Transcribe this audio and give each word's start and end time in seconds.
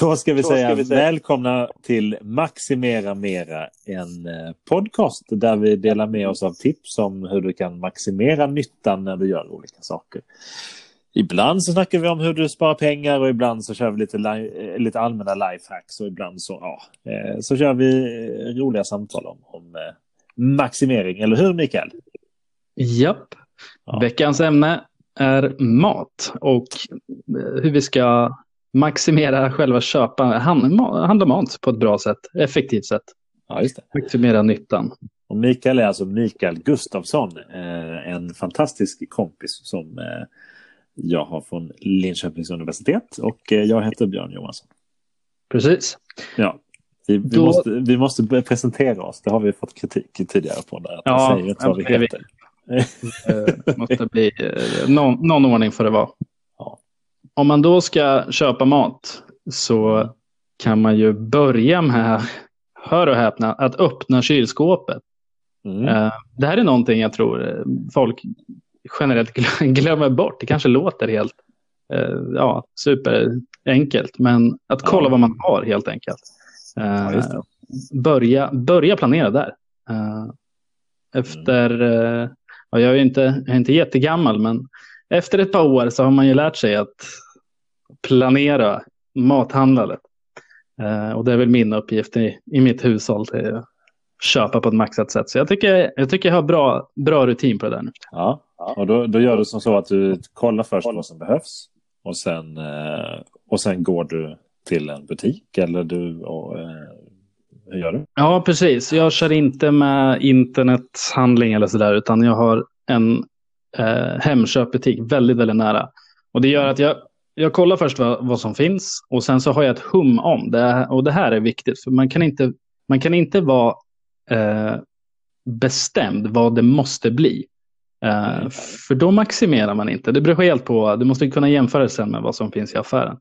Då 0.00 0.16
ska 0.16 0.34
vi, 0.34 0.42
säga, 0.42 0.68
ska 0.68 0.74
vi 0.74 0.84
säga 0.84 1.00
välkomna 1.00 1.68
till 1.82 2.16
Maximera 2.20 3.14
Mera, 3.14 3.68
en 3.86 4.26
eh, 4.26 4.52
podcast 4.68 5.22
där 5.28 5.56
vi 5.56 5.76
delar 5.76 6.06
med 6.06 6.28
oss 6.28 6.42
av 6.42 6.52
tips 6.52 6.98
om 6.98 7.24
hur 7.24 7.40
du 7.40 7.52
kan 7.52 7.80
maximera 7.80 8.46
nyttan 8.46 9.04
när 9.04 9.16
du 9.16 9.28
gör 9.28 9.52
olika 9.52 9.80
saker. 9.80 10.22
Ibland 11.14 11.64
så 11.64 11.72
snackar 11.72 11.98
vi 11.98 12.08
om 12.08 12.20
hur 12.20 12.34
du 12.34 12.48
sparar 12.48 12.74
pengar 12.74 13.20
och 13.20 13.28
ibland 13.28 13.64
så 13.64 13.74
kör 13.74 13.90
vi 13.90 13.98
lite, 13.98 14.16
eh, 14.16 14.78
lite 14.78 15.00
allmänna 15.00 15.34
lifehacks 15.34 16.00
och 16.00 16.06
ibland 16.06 16.42
så, 16.42 16.58
ja, 16.60 16.82
eh, 17.12 17.40
så 17.40 17.56
kör 17.56 17.74
vi 17.74 18.04
roliga 18.60 18.84
samtal 18.84 19.26
om, 19.26 19.38
om 19.44 19.76
maximering, 20.34 21.18
eller 21.18 21.36
hur 21.36 21.54
Mikael? 21.54 21.90
Japp. 22.74 23.34
Ja. 23.84 23.98
Veckans 23.98 24.40
ämne 24.40 24.84
är 25.20 25.62
mat 25.62 26.32
och 26.40 26.66
hur 27.62 27.70
vi 27.70 27.80
ska 27.80 28.36
maximera 28.72 29.52
själva 29.52 29.80
köpandet, 29.80 30.42
handla 30.42 31.26
mat 31.26 31.58
på 31.60 31.70
ett 31.70 31.78
bra 31.78 31.98
sätt, 31.98 32.18
effektivt 32.34 32.86
sätt. 32.86 33.02
Ja, 33.48 33.62
just 33.62 33.76
det. 33.76 34.00
Maximera 34.00 34.42
nyttan. 34.42 34.92
Och 35.28 35.36
Mikael 35.36 35.78
är 35.78 35.84
alltså 35.84 36.04
Mikael 36.04 36.58
Gustafsson, 36.58 37.38
eh, 37.54 38.12
en 38.12 38.34
fantastisk 38.34 39.10
kompis 39.10 39.60
som 39.62 39.98
eh, 39.98 40.26
jag 40.94 41.24
har 41.24 41.40
från 41.40 41.72
Linköpings 41.78 42.50
universitet 42.50 43.18
och 43.18 43.52
eh, 43.52 43.62
jag 43.62 43.84
heter 43.84 44.06
Björn 44.06 44.32
Johansson. 44.32 44.68
Precis. 45.48 45.98
Ja, 46.36 46.58
vi, 47.06 47.18
vi, 47.18 47.28
Då... 47.28 47.44
måste, 47.44 47.70
vi 47.70 47.96
måste 47.96 48.42
presentera 48.42 49.02
oss, 49.02 49.20
det 49.20 49.30
har 49.30 49.40
vi 49.40 49.52
fått 49.52 49.74
kritik 49.74 50.28
tidigare 50.28 50.62
på. 50.70 50.78
Där, 50.78 50.94
att 50.94 51.02
ja, 51.04 51.34
säger 51.36 51.48
inte 51.48 51.66
vad 51.66 51.76
vi 51.76 51.84
heter. 51.84 52.26
Det 53.64 53.76
måste 53.76 54.06
bli 54.06 54.32
någon, 54.88 55.26
någon 55.26 55.44
ordning 55.44 55.72
får 55.72 55.84
det 55.84 55.90
vara. 55.90 56.08
Om 57.38 57.46
man 57.46 57.62
då 57.62 57.80
ska 57.80 58.24
köpa 58.30 58.64
mat 58.64 59.22
så 59.50 60.10
kan 60.62 60.80
man 60.80 60.96
ju 60.96 61.12
börja 61.12 61.82
med, 61.82 62.22
hör 62.84 63.06
och 63.06 63.16
häpna, 63.16 63.52
att 63.52 63.80
öppna 63.80 64.22
kylskåpet. 64.22 65.02
Mm. 65.64 65.88
Eh, 65.88 66.12
det 66.38 66.46
här 66.46 66.56
är 66.56 66.64
någonting 66.64 67.00
jag 67.00 67.12
tror 67.12 67.48
eh, 67.48 67.64
folk 67.94 68.22
generellt 69.00 69.32
glömmer 69.60 70.10
bort. 70.10 70.40
Det 70.40 70.46
kanske 70.46 70.68
låter 70.68 71.08
helt 71.08 71.32
eh, 71.94 72.18
ja, 72.34 72.64
superenkelt, 72.80 74.18
men 74.18 74.58
att 74.66 74.82
kolla 74.82 75.06
ja. 75.06 75.10
vad 75.10 75.20
man 75.20 75.36
har 75.38 75.62
helt 75.62 75.88
enkelt. 75.88 76.20
Ja, 76.74 77.22
börja, 78.02 78.50
börja 78.52 78.96
planera 78.96 79.30
där. 79.30 79.54
Efter, 81.14 81.70
mm. 81.70 82.28
ja, 82.70 82.80
jag, 82.80 82.92
är 82.92 83.00
inte, 83.00 83.42
jag 83.46 83.54
är 83.54 83.58
inte 83.58 83.72
jättegammal, 83.72 84.40
men 84.40 84.68
efter 85.10 85.38
ett 85.38 85.52
par 85.52 85.66
år 85.66 85.90
så 85.90 86.04
har 86.04 86.10
man 86.10 86.26
ju 86.26 86.34
lärt 86.34 86.56
sig 86.56 86.76
att 86.76 86.94
planera 88.08 88.82
mathandlandet. 89.14 90.00
Eh, 90.82 91.12
och 91.12 91.24
det 91.24 91.32
är 91.32 91.36
väl 91.36 91.48
min 91.48 91.72
uppgift 91.72 92.16
i, 92.16 92.38
i 92.52 92.60
mitt 92.60 92.84
hushåll. 92.84 93.26
Till 93.26 93.54
att 93.54 93.64
köpa 94.22 94.60
på 94.60 94.68
ett 94.68 94.74
maxat 94.74 95.10
sätt. 95.10 95.30
Så 95.30 95.38
jag 95.38 95.48
tycker 95.48 95.92
jag, 95.96 96.10
tycker 96.10 96.28
jag 96.28 96.36
har 96.36 96.42
bra, 96.42 96.90
bra 96.94 97.26
rutin 97.26 97.58
på 97.58 97.66
det 97.66 97.76
där 97.76 97.82
nu. 97.82 97.92
Ja, 98.10 98.42
och 98.56 98.86
då, 98.86 99.06
då 99.06 99.20
gör 99.20 99.36
du 99.36 99.44
som 99.44 99.60
så 99.60 99.76
att 99.76 99.86
du 99.86 100.20
kollar 100.32 100.64
först 100.64 100.86
vad 100.94 101.06
som 101.06 101.18
behövs. 101.18 101.68
Och 102.04 102.16
sen, 102.16 102.56
eh, 102.56 103.20
och 103.50 103.60
sen 103.60 103.82
går 103.82 104.04
du 104.04 104.36
till 104.66 104.90
en 104.90 105.06
butik 105.06 105.58
eller 105.58 105.84
du 105.84 106.20
och, 106.20 106.58
eh, 106.58 106.66
hur 107.66 107.78
gör 107.78 107.92
du? 107.92 108.04
Ja, 108.14 108.42
precis. 108.46 108.92
Jag 108.92 109.12
kör 109.12 109.32
inte 109.32 109.70
med 109.70 110.22
internethandling 110.22 111.52
eller 111.52 111.66
sådär 111.66 111.94
utan 111.94 112.22
jag 112.22 112.34
har 112.34 112.64
en 112.86 113.24
eh, 113.76 114.20
Hemköpbutik 114.20 115.12
väldigt, 115.12 115.36
väldigt 115.36 115.56
nära. 115.56 115.88
Och 116.32 116.40
det 116.40 116.48
gör 116.48 116.66
att 116.66 116.78
jag, 116.78 116.96
jag 117.38 117.52
kollar 117.52 117.76
först 117.76 117.98
vad, 117.98 118.26
vad 118.26 118.40
som 118.40 118.54
finns 118.54 119.00
och 119.10 119.24
sen 119.24 119.40
så 119.40 119.52
har 119.52 119.62
jag 119.62 119.76
ett 119.76 119.82
hum 119.82 120.18
om 120.18 120.50
det. 120.50 120.86
Och 120.90 121.04
det 121.04 121.12
här 121.12 121.32
är 121.32 121.40
viktigt 121.40 121.82
för 121.84 121.90
man 121.90 122.08
kan 122.08 122.22
inte, 122.22 122.52
man 122.88 123.00
kan 123.00 123.14
inte 123.14 123.40
vara 123.40 123.74
eh, 124.30 124.76
bestämd 125.44 126.26
vad 126.26 126.54
det 126.54 126.62
måste 126.62 127.10
bli. 127.10 127.46
Eh, 128.04 128.48
för 128.88 128.94
då 128.94 129.10
maximerar 129.10 129.74
man 129.74 129.88
inte. 129.88 130.12
Det 130.12 130.20
beror 130.20 130.42
helt 130.42 130.64
på, 130.64 130.96
du 130.96 131.04
måste 131.04 131.30
kunna 131.30 131.48
jämföra 131.48 131.88
sen 131.88 132.10
med 132.10 132.22
vad 132.22 132.34
som 132.34 132.52
finns 132.52 132.74
i 132.74 132.76
affären. 132.76 133.18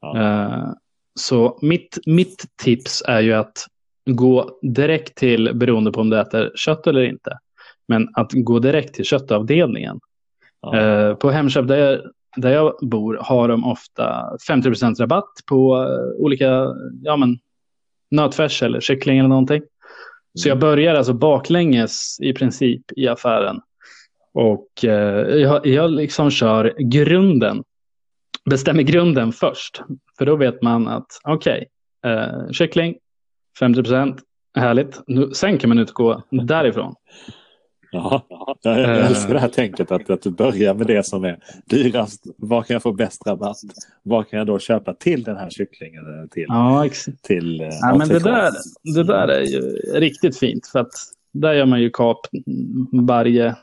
Ja. 0.00 0.20
Eh, 0.20 0.68
så 1.14 1.58
mitt, 1.62 1.98
mitt 2.06 2.44
tips 2.62 3.02
är 3.06 3.20
ju 3.20 3.32
att 3.32 3.66
gå 4.10 4.58
direkt 4.62 5.14
till, 5.14 5.50
beroende 5.54 5.92
på 5.92 6.00
om 6.00 6.10
du 6.10 6.20
äter 6.20 6.52
kött 6.54 6.86
eller 6.86 7.02
inte, 7.02 7.38
men 7.88 8.08
att 8.14 8.30
gå 8.32 8.58
direkt 8.58 8.94
till 8.94 9.04
köttavdelningen. 9.04 10.00
Ja. 10.62 10.80
Eh, 10.80 11.14
på 11.14 11.30
Hemköp 11.30 11.68
där 11.68 12.02
där 12.36 12.50
jag 12.50 12.74
bor 12.82 13.18
har 13.20 13.48
de 13.48 13.64
ofta 13.64 14.36
50% 14.48 15.00
rabatt 15.00 15.32
på 15.48 15.76
uh, 15.76 16.24
olika 16.24 16.66
ja, 17.02 17.16
men, 17.16 17.38
nötfärs 18.10 18.62
eller 18.62 18.80
kyckling 18.80 19.18
eller 19.18 19.28
någonting. 19.28 19.56
Mm. 19.56 19.68
Så 20.34 20.48
jag 20.48 20.58
börjar 20.58 20.94
alltså 20.94 21.12
baklänges 21.12 22.16
i 22.20 22.32
princip 22.32 22.82
i 22.96 23.08
affären. 23.08 23.60
Och 24.34 24.68
uh, 24.84 24.90
jag, 24.90 25.66
jag 25.66 25.90
liksom 25.90 26.30
kör 26.30 26.74
grunden, 26.78 27.64
bestämmer 28.50 28.82
grunden 28.82 29.32
först. 29.32 29.82
För 30.18 30.26
då 30.26 30.36
vet 30.36 30.62
man 30.62 30.88
att 30.88 31.06
okej, 31.24 31.66
okay, 32.02 32.12
eh, 32.12 32.50
kyckling 32.52 32.94
50% 33.60 34.18
härligt. 34.54 35.00
Nu, 35.06 35.30
sen 35.32 35.58
kan 35.58 35.68
man 35.68 35.78
utgå 35.78 36.22
därifrån. 36.30 36.94
Ja, 37.92 38.26
jag 38.62 39.06
älskar 39.06 39.34
det 39.34 39.40
här 39.40 39.48
tänket 39.48 39.90
att, 39.90 40.10
att 40.10 40.22
du 40.22 40.30
börjar 40.30 40.74
med 40.74 40.86
det 40.86 41.06
som 41.06 41.24
är 41.24 41.38
dyrast. 41.66 42.26
Var 42.36 42.62
kan 42.62 42.74
jag 42.74 42.82
få 42.82 42.92
bäst 42.92 43.26
rabatt? 43.26 43.56
Vad 44.02 44.28
kan 44.28 44.38
jag 44.38 44.46
då 44.46 44.58
köpa 44.58 44.94
till 44.94 45.22
den 45.22 45.36
här 45.36 45.50
kycklingen? 45.50 46.28
Till, 46.30 46.44
ja, 46.48 46.88
till, 47.22 47.60
eh, 47.60 47.68
ja, 47.80 47.96
men 47.96 48.08
det, 48.08 48.18
där, 48.18 48.50
det 48.94 49.04
där 49.04 49.28
är 49.28 49.42
ju 49.42 49.60
riktigt 49.94 50.38
fint 50.38 50.66
för 50.66 50.78
att 50.78 50.92
där 51.32 51.52
gör 51.52 51.66
man 51.66 51.80
ju 51.80 51.90
kap 51.90 52.26
varje 52.92 53.56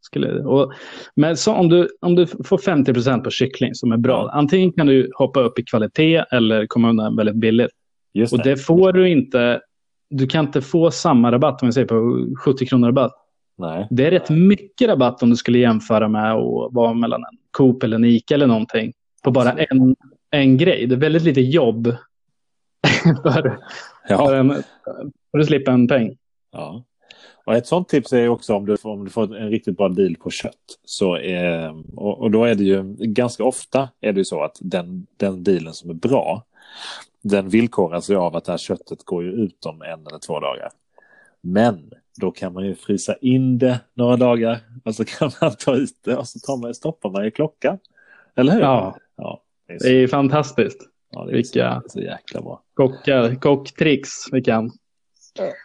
skulle, 0.00 0.44
och, 0.44 0.72
men 1.14 1.36
så 1.36 1.54
om, 1.54 1.68
du, 1.68 1.88
om 2.00 2.14
du 2.14 2.26
får 2.26 2.58
50% 2.58 3.24
på 3.24 3.30
kyckling 3.30 3.74
som 3.74 3.92
är 3.92 3.96
bra, 3.96 4.30
antingen 4.32 4.72
kan 4.72 4.86
du 4.86 5.10
hoppa 5.14 5.40
upp 5.40 5.58
i 5.58 5.62
kvalitet 5.62 6.24
eller 6.32 6.66
komma 6.66 6.90
undan 6.90 7.16
väldigt 7.16 7.36
billigt. 7.36 7.70
Just 8.12 8.32
det. 8.32 8.36
Och 8.36 8.44
det 8.44 8.56
får 8.56 8.92
du 8.92 9.08
inte, 9.08 9.60
du 10.10 10.26
kan 10.26 10.46
inte 10.46 10.60
få 10.60 10.90
samma 10.90 11.32
rabatt 11.32 11.62
om 11.62 11.68
vi 11.68 11.72
säger 11.72 11.86
på 11.86 12.26
70 12.44 12.66
kronor 12.66 12.86
rabatt. 12.86 13.12
Nej. 13.60 13.86
Det 13.90 14.06
är 14.06 14.10
rätt 14.10 14.30
mycket 14.30 14.88
rabatt 14.88 15.22
om 15.22 15.30
du 15.30 15.36
skulle 15.36 15.58
jämföra 15.58 16.08
med 16.08 16.32
att 16.32 16.72
vara 16.72 16.94
mellan 16.94 17.20
en 17.20 17.38
Coop 17.50 17.82
eller 17.82 17.96
en 17.96 18.04
Ica 18.04 18.34
eller 18.34 18.46
någonting. 18.46 18.92
På 19.22 19.30
bara 19.30 19.52
en, 19.52 19.96
en 20.30 20.56
grej. 20.56 20.86
Det 20.86 20.94
är 20.94 20.98
väldigt 20.98 21.22
lite 21.22 21.40
jobb 21.40 21.86
för, 23.22 23.58
ja. 24.08 24.26
för, 24.26 24.34
en, 24.34 24.62
för 25.30 25.38
att 25.38 25.46
slippa 25.46 25.72
en 25.72 25.88
peng. 25.88 26.16
Ja. 26.52 26.84
Och 27.44 27.54
ett 27.54 27.66
sånt 27.66 27.88
tips 27.88 28.12
är 28.12 28.28
också 28.28 28.54
om 28.54 28.66
du, 28.66 28.76
får, 28.76 28.90
om 28.90 29.04
du 29.04 29.10
får 29.10 29.36
en 29.36 29.50
riktigt 29.50 29.76
bra 29.76 29.88
deal 29.88 30.16
på 30.16 30.30
kött. 30.30 30.54
Så 30.84 31.16
är, 31.16 31.74
och, 31.98 32.20
och, 32.20 32.30
då 32.30 32.44
är 32.44 32.54
det 32.54 32.64
ju 32.64 32.82
ganska 32.98 33.44
ofta 33.44 33.88
är 34.00 34.12
det 34.12 34.20
ju 34.20 34.24
så 34.24 34.42
att 34.42 34.56
den, 34.60 35.06
den 35.16 35.44
dealen 35.44 35.74
som 35.74 35.90
är 35.90 35.94
bra 35.94 36.44
den 37.22 37.48
villkoras 37.48 38.10
ju 38.10 38.16
av 38.16 38.36
att 38.36 38.44
det 38.44 38.52
här 38.52 38.58
köttet 38.58 39.04
går 39.04 39.24
ju 39.24 39.30
ut 39.30 39.66
om 39.66 39.82
en 39.82 40.06
eller 40.06 40.18
två 40.18 40.40
dagar. 40.40 40.70
Men 41.40 41.90
då 42.20 42.30
kan 42.30 42.52
man 42.52 42.66
ju 42.66 42.74
frysa 42.74 43.14
in 43.20 43.58
det 43.58 43.80
några 43.94 44.16
dagar 44.16 44.58
och 44.84 44.94
så 44.94 45.04
kan 45.04 45.30
man 45.40 45.52
ta 45.56 45.76
ut 45.76 45.98
det 46.04 46.16
och 46.16 46.28
så 46.28 46.38
tar 46.38 46.56
man, 46.56 46.74
stoppar 46.74 47.10
man 47.10 47.26
i 47.26 47.30
klockan. 47.30 47.78
Eller 48.36 48.52
hur? 48.52 48.60
Ja, 48.60 48.96
ja 49.16 49.42
det, 49.66 49.74
är 49.74 49.78
så... 49.78 49.86
det 49.86 49.92
är 49.92 50.08
fantastiskt. 50.08 50.80
Ja, 51.10 51.24
det 51.24 51.32
är 51.32 51.36
Vilka 51.36 51.82
så, 51.86 52.00
jäkla 52.00 52.40
bra. 52.40 52.62
Kockar, 52.74 53.34
kocktricks 53.34 54.10
vi 54.32 54.42
kan. 54.42 54.70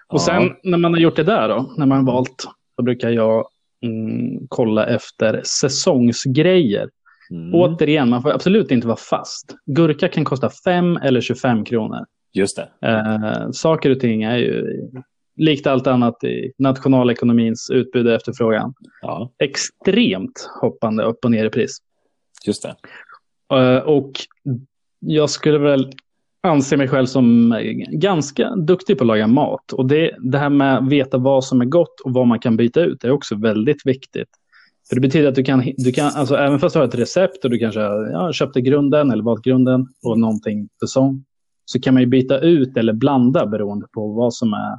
Och 0.08 0.22
sen 0.22 0.44
ja. 0.44 0.56
när 0.64 0.78
man 0.78 0.94
har 0.94 1.00
gjort 1.00 1.16
det 1.16 1.24
där 1.24 1.50
då, 1.50 1.74
när 1.78 1.86
man 1.86 1.98
har 1.98 2.14
valt, 2.14 2.48
då 2.78 2.84
brukar 2.84 3.10
jag 3.10 3.48
mm, 3.84 4.48
kolla 4.50 4.86
efter 4.86 5.42
säsongsgrejer. 5.44 6.90
Mm. 7.32 7.56
Återigen, 7.56 8.10
man 8.10 8.22
får 8.22 8.32
absolut 8.32 8.72
inte 8.72 8.88
vara 8.88 8.98
fast. 8.98 9.56
Gurka 9.66 10.08
kan 10.08 10.26
kosta 10.26 10.50
5 10.50 10.98
eller 10.98 11.22
25 11.22 11.66
kronor. 11.66 12.06
Just 12.34 12.58
det. 12.58 12.88
Eh, 12.88 13.52
saker 13.52 13.90
och 13.90 14.00
ting 14.00 14.24
är 14.24 14.38
ju 14.38 14.82
likt 15.36 15.68
allt 15.68 15.88
annat 15.88 16.24
i 16.24 16.52
nationalekonomins 16.58 17.70
utbud 17.70 18.08
och 18.08 18.14
efterfrågan, 18.14 18.74
ja. 19.02 19.32
extremt 19.40 20.50
hoppande 20.62 21.04
upp 21.04 21.26
och 21.26 21.32
ner 21.32 21.46
i 21.46 21.50
pris. 21.50 21.78
Just 22.46 22.64
det. 22.64 22.76
Uh, 23.56 23.78
och 23.78 24.12
jag 25.00 25.30
skulle 25.30 25.58
väl 25.58 25.92
anse 26.44 26.78
mig 26.78 26.88
själv 26.88 27.06
som 27.06 27.56
ganska 27.92 28.56
duktig 28.56 28.98
på 28.98 29.04
att 29.04 29.08
laga 29.08 29.28
mat. 29.28 29.72
Och 29.74 29.86
det, 29.86 30.12
det 30.20 30.38
här 30.38 30.50
med 30.50 30.78
att 30.78 30.90
veta 30.90 31.18
vad 31.18 31.44
som 31.44 31.62
är 31.62 31.66
gott 31.66 32.00
och 32.00 32.14
vad 32.14 32.28
man 32.28 32.40
kan 32.40 32.58
byta 32.58 32.82
ut 32.82 33.04
är 33.04 33.12
också 33.12 33.36
väldigt 33.36 33.86
viktigt. 33.86 34.30
För 34.90 34.96
det 34.96 35.02
betyder 35.02 35.30
att 35.30 35.36
du 35.36 35.44
kan, 35.44 35.64
du 35.78 35.92
kan 35.92 36.12
alltså 36.16 36.36
även 36.36 36.60
fast 36.60 36.74
du 36.74 36.80
har 36.80 36.88
ett 36.88 36.96
recept 36.96 37.46
och 37.46 37.52
du 37.52 37.58
kanske 37.58 37.82
ja, 37.82 38.34
köpte 38.34 38.62
grunden 38.62 39.12
eller 39.12 39.24
valt 39.24 39.44
grunden 39.44 39.88
och 40.04 40.20
någonting 40.20 40.70
för 40.80 40.88
sång, 40.88 41.26
så 41.66 41.80
kan 41.80 41.94
man 41.94 42.04
ju 42.04 42.08
byta 42.08 42.40
ut 42.40 42.78
eller 42.78 42.94
blanda 42.94 43.46
beroende 43.46 43.88
på 43.94 44.08
vad 44.08 44.34
som 44.34 44.54
är 44.54 44.78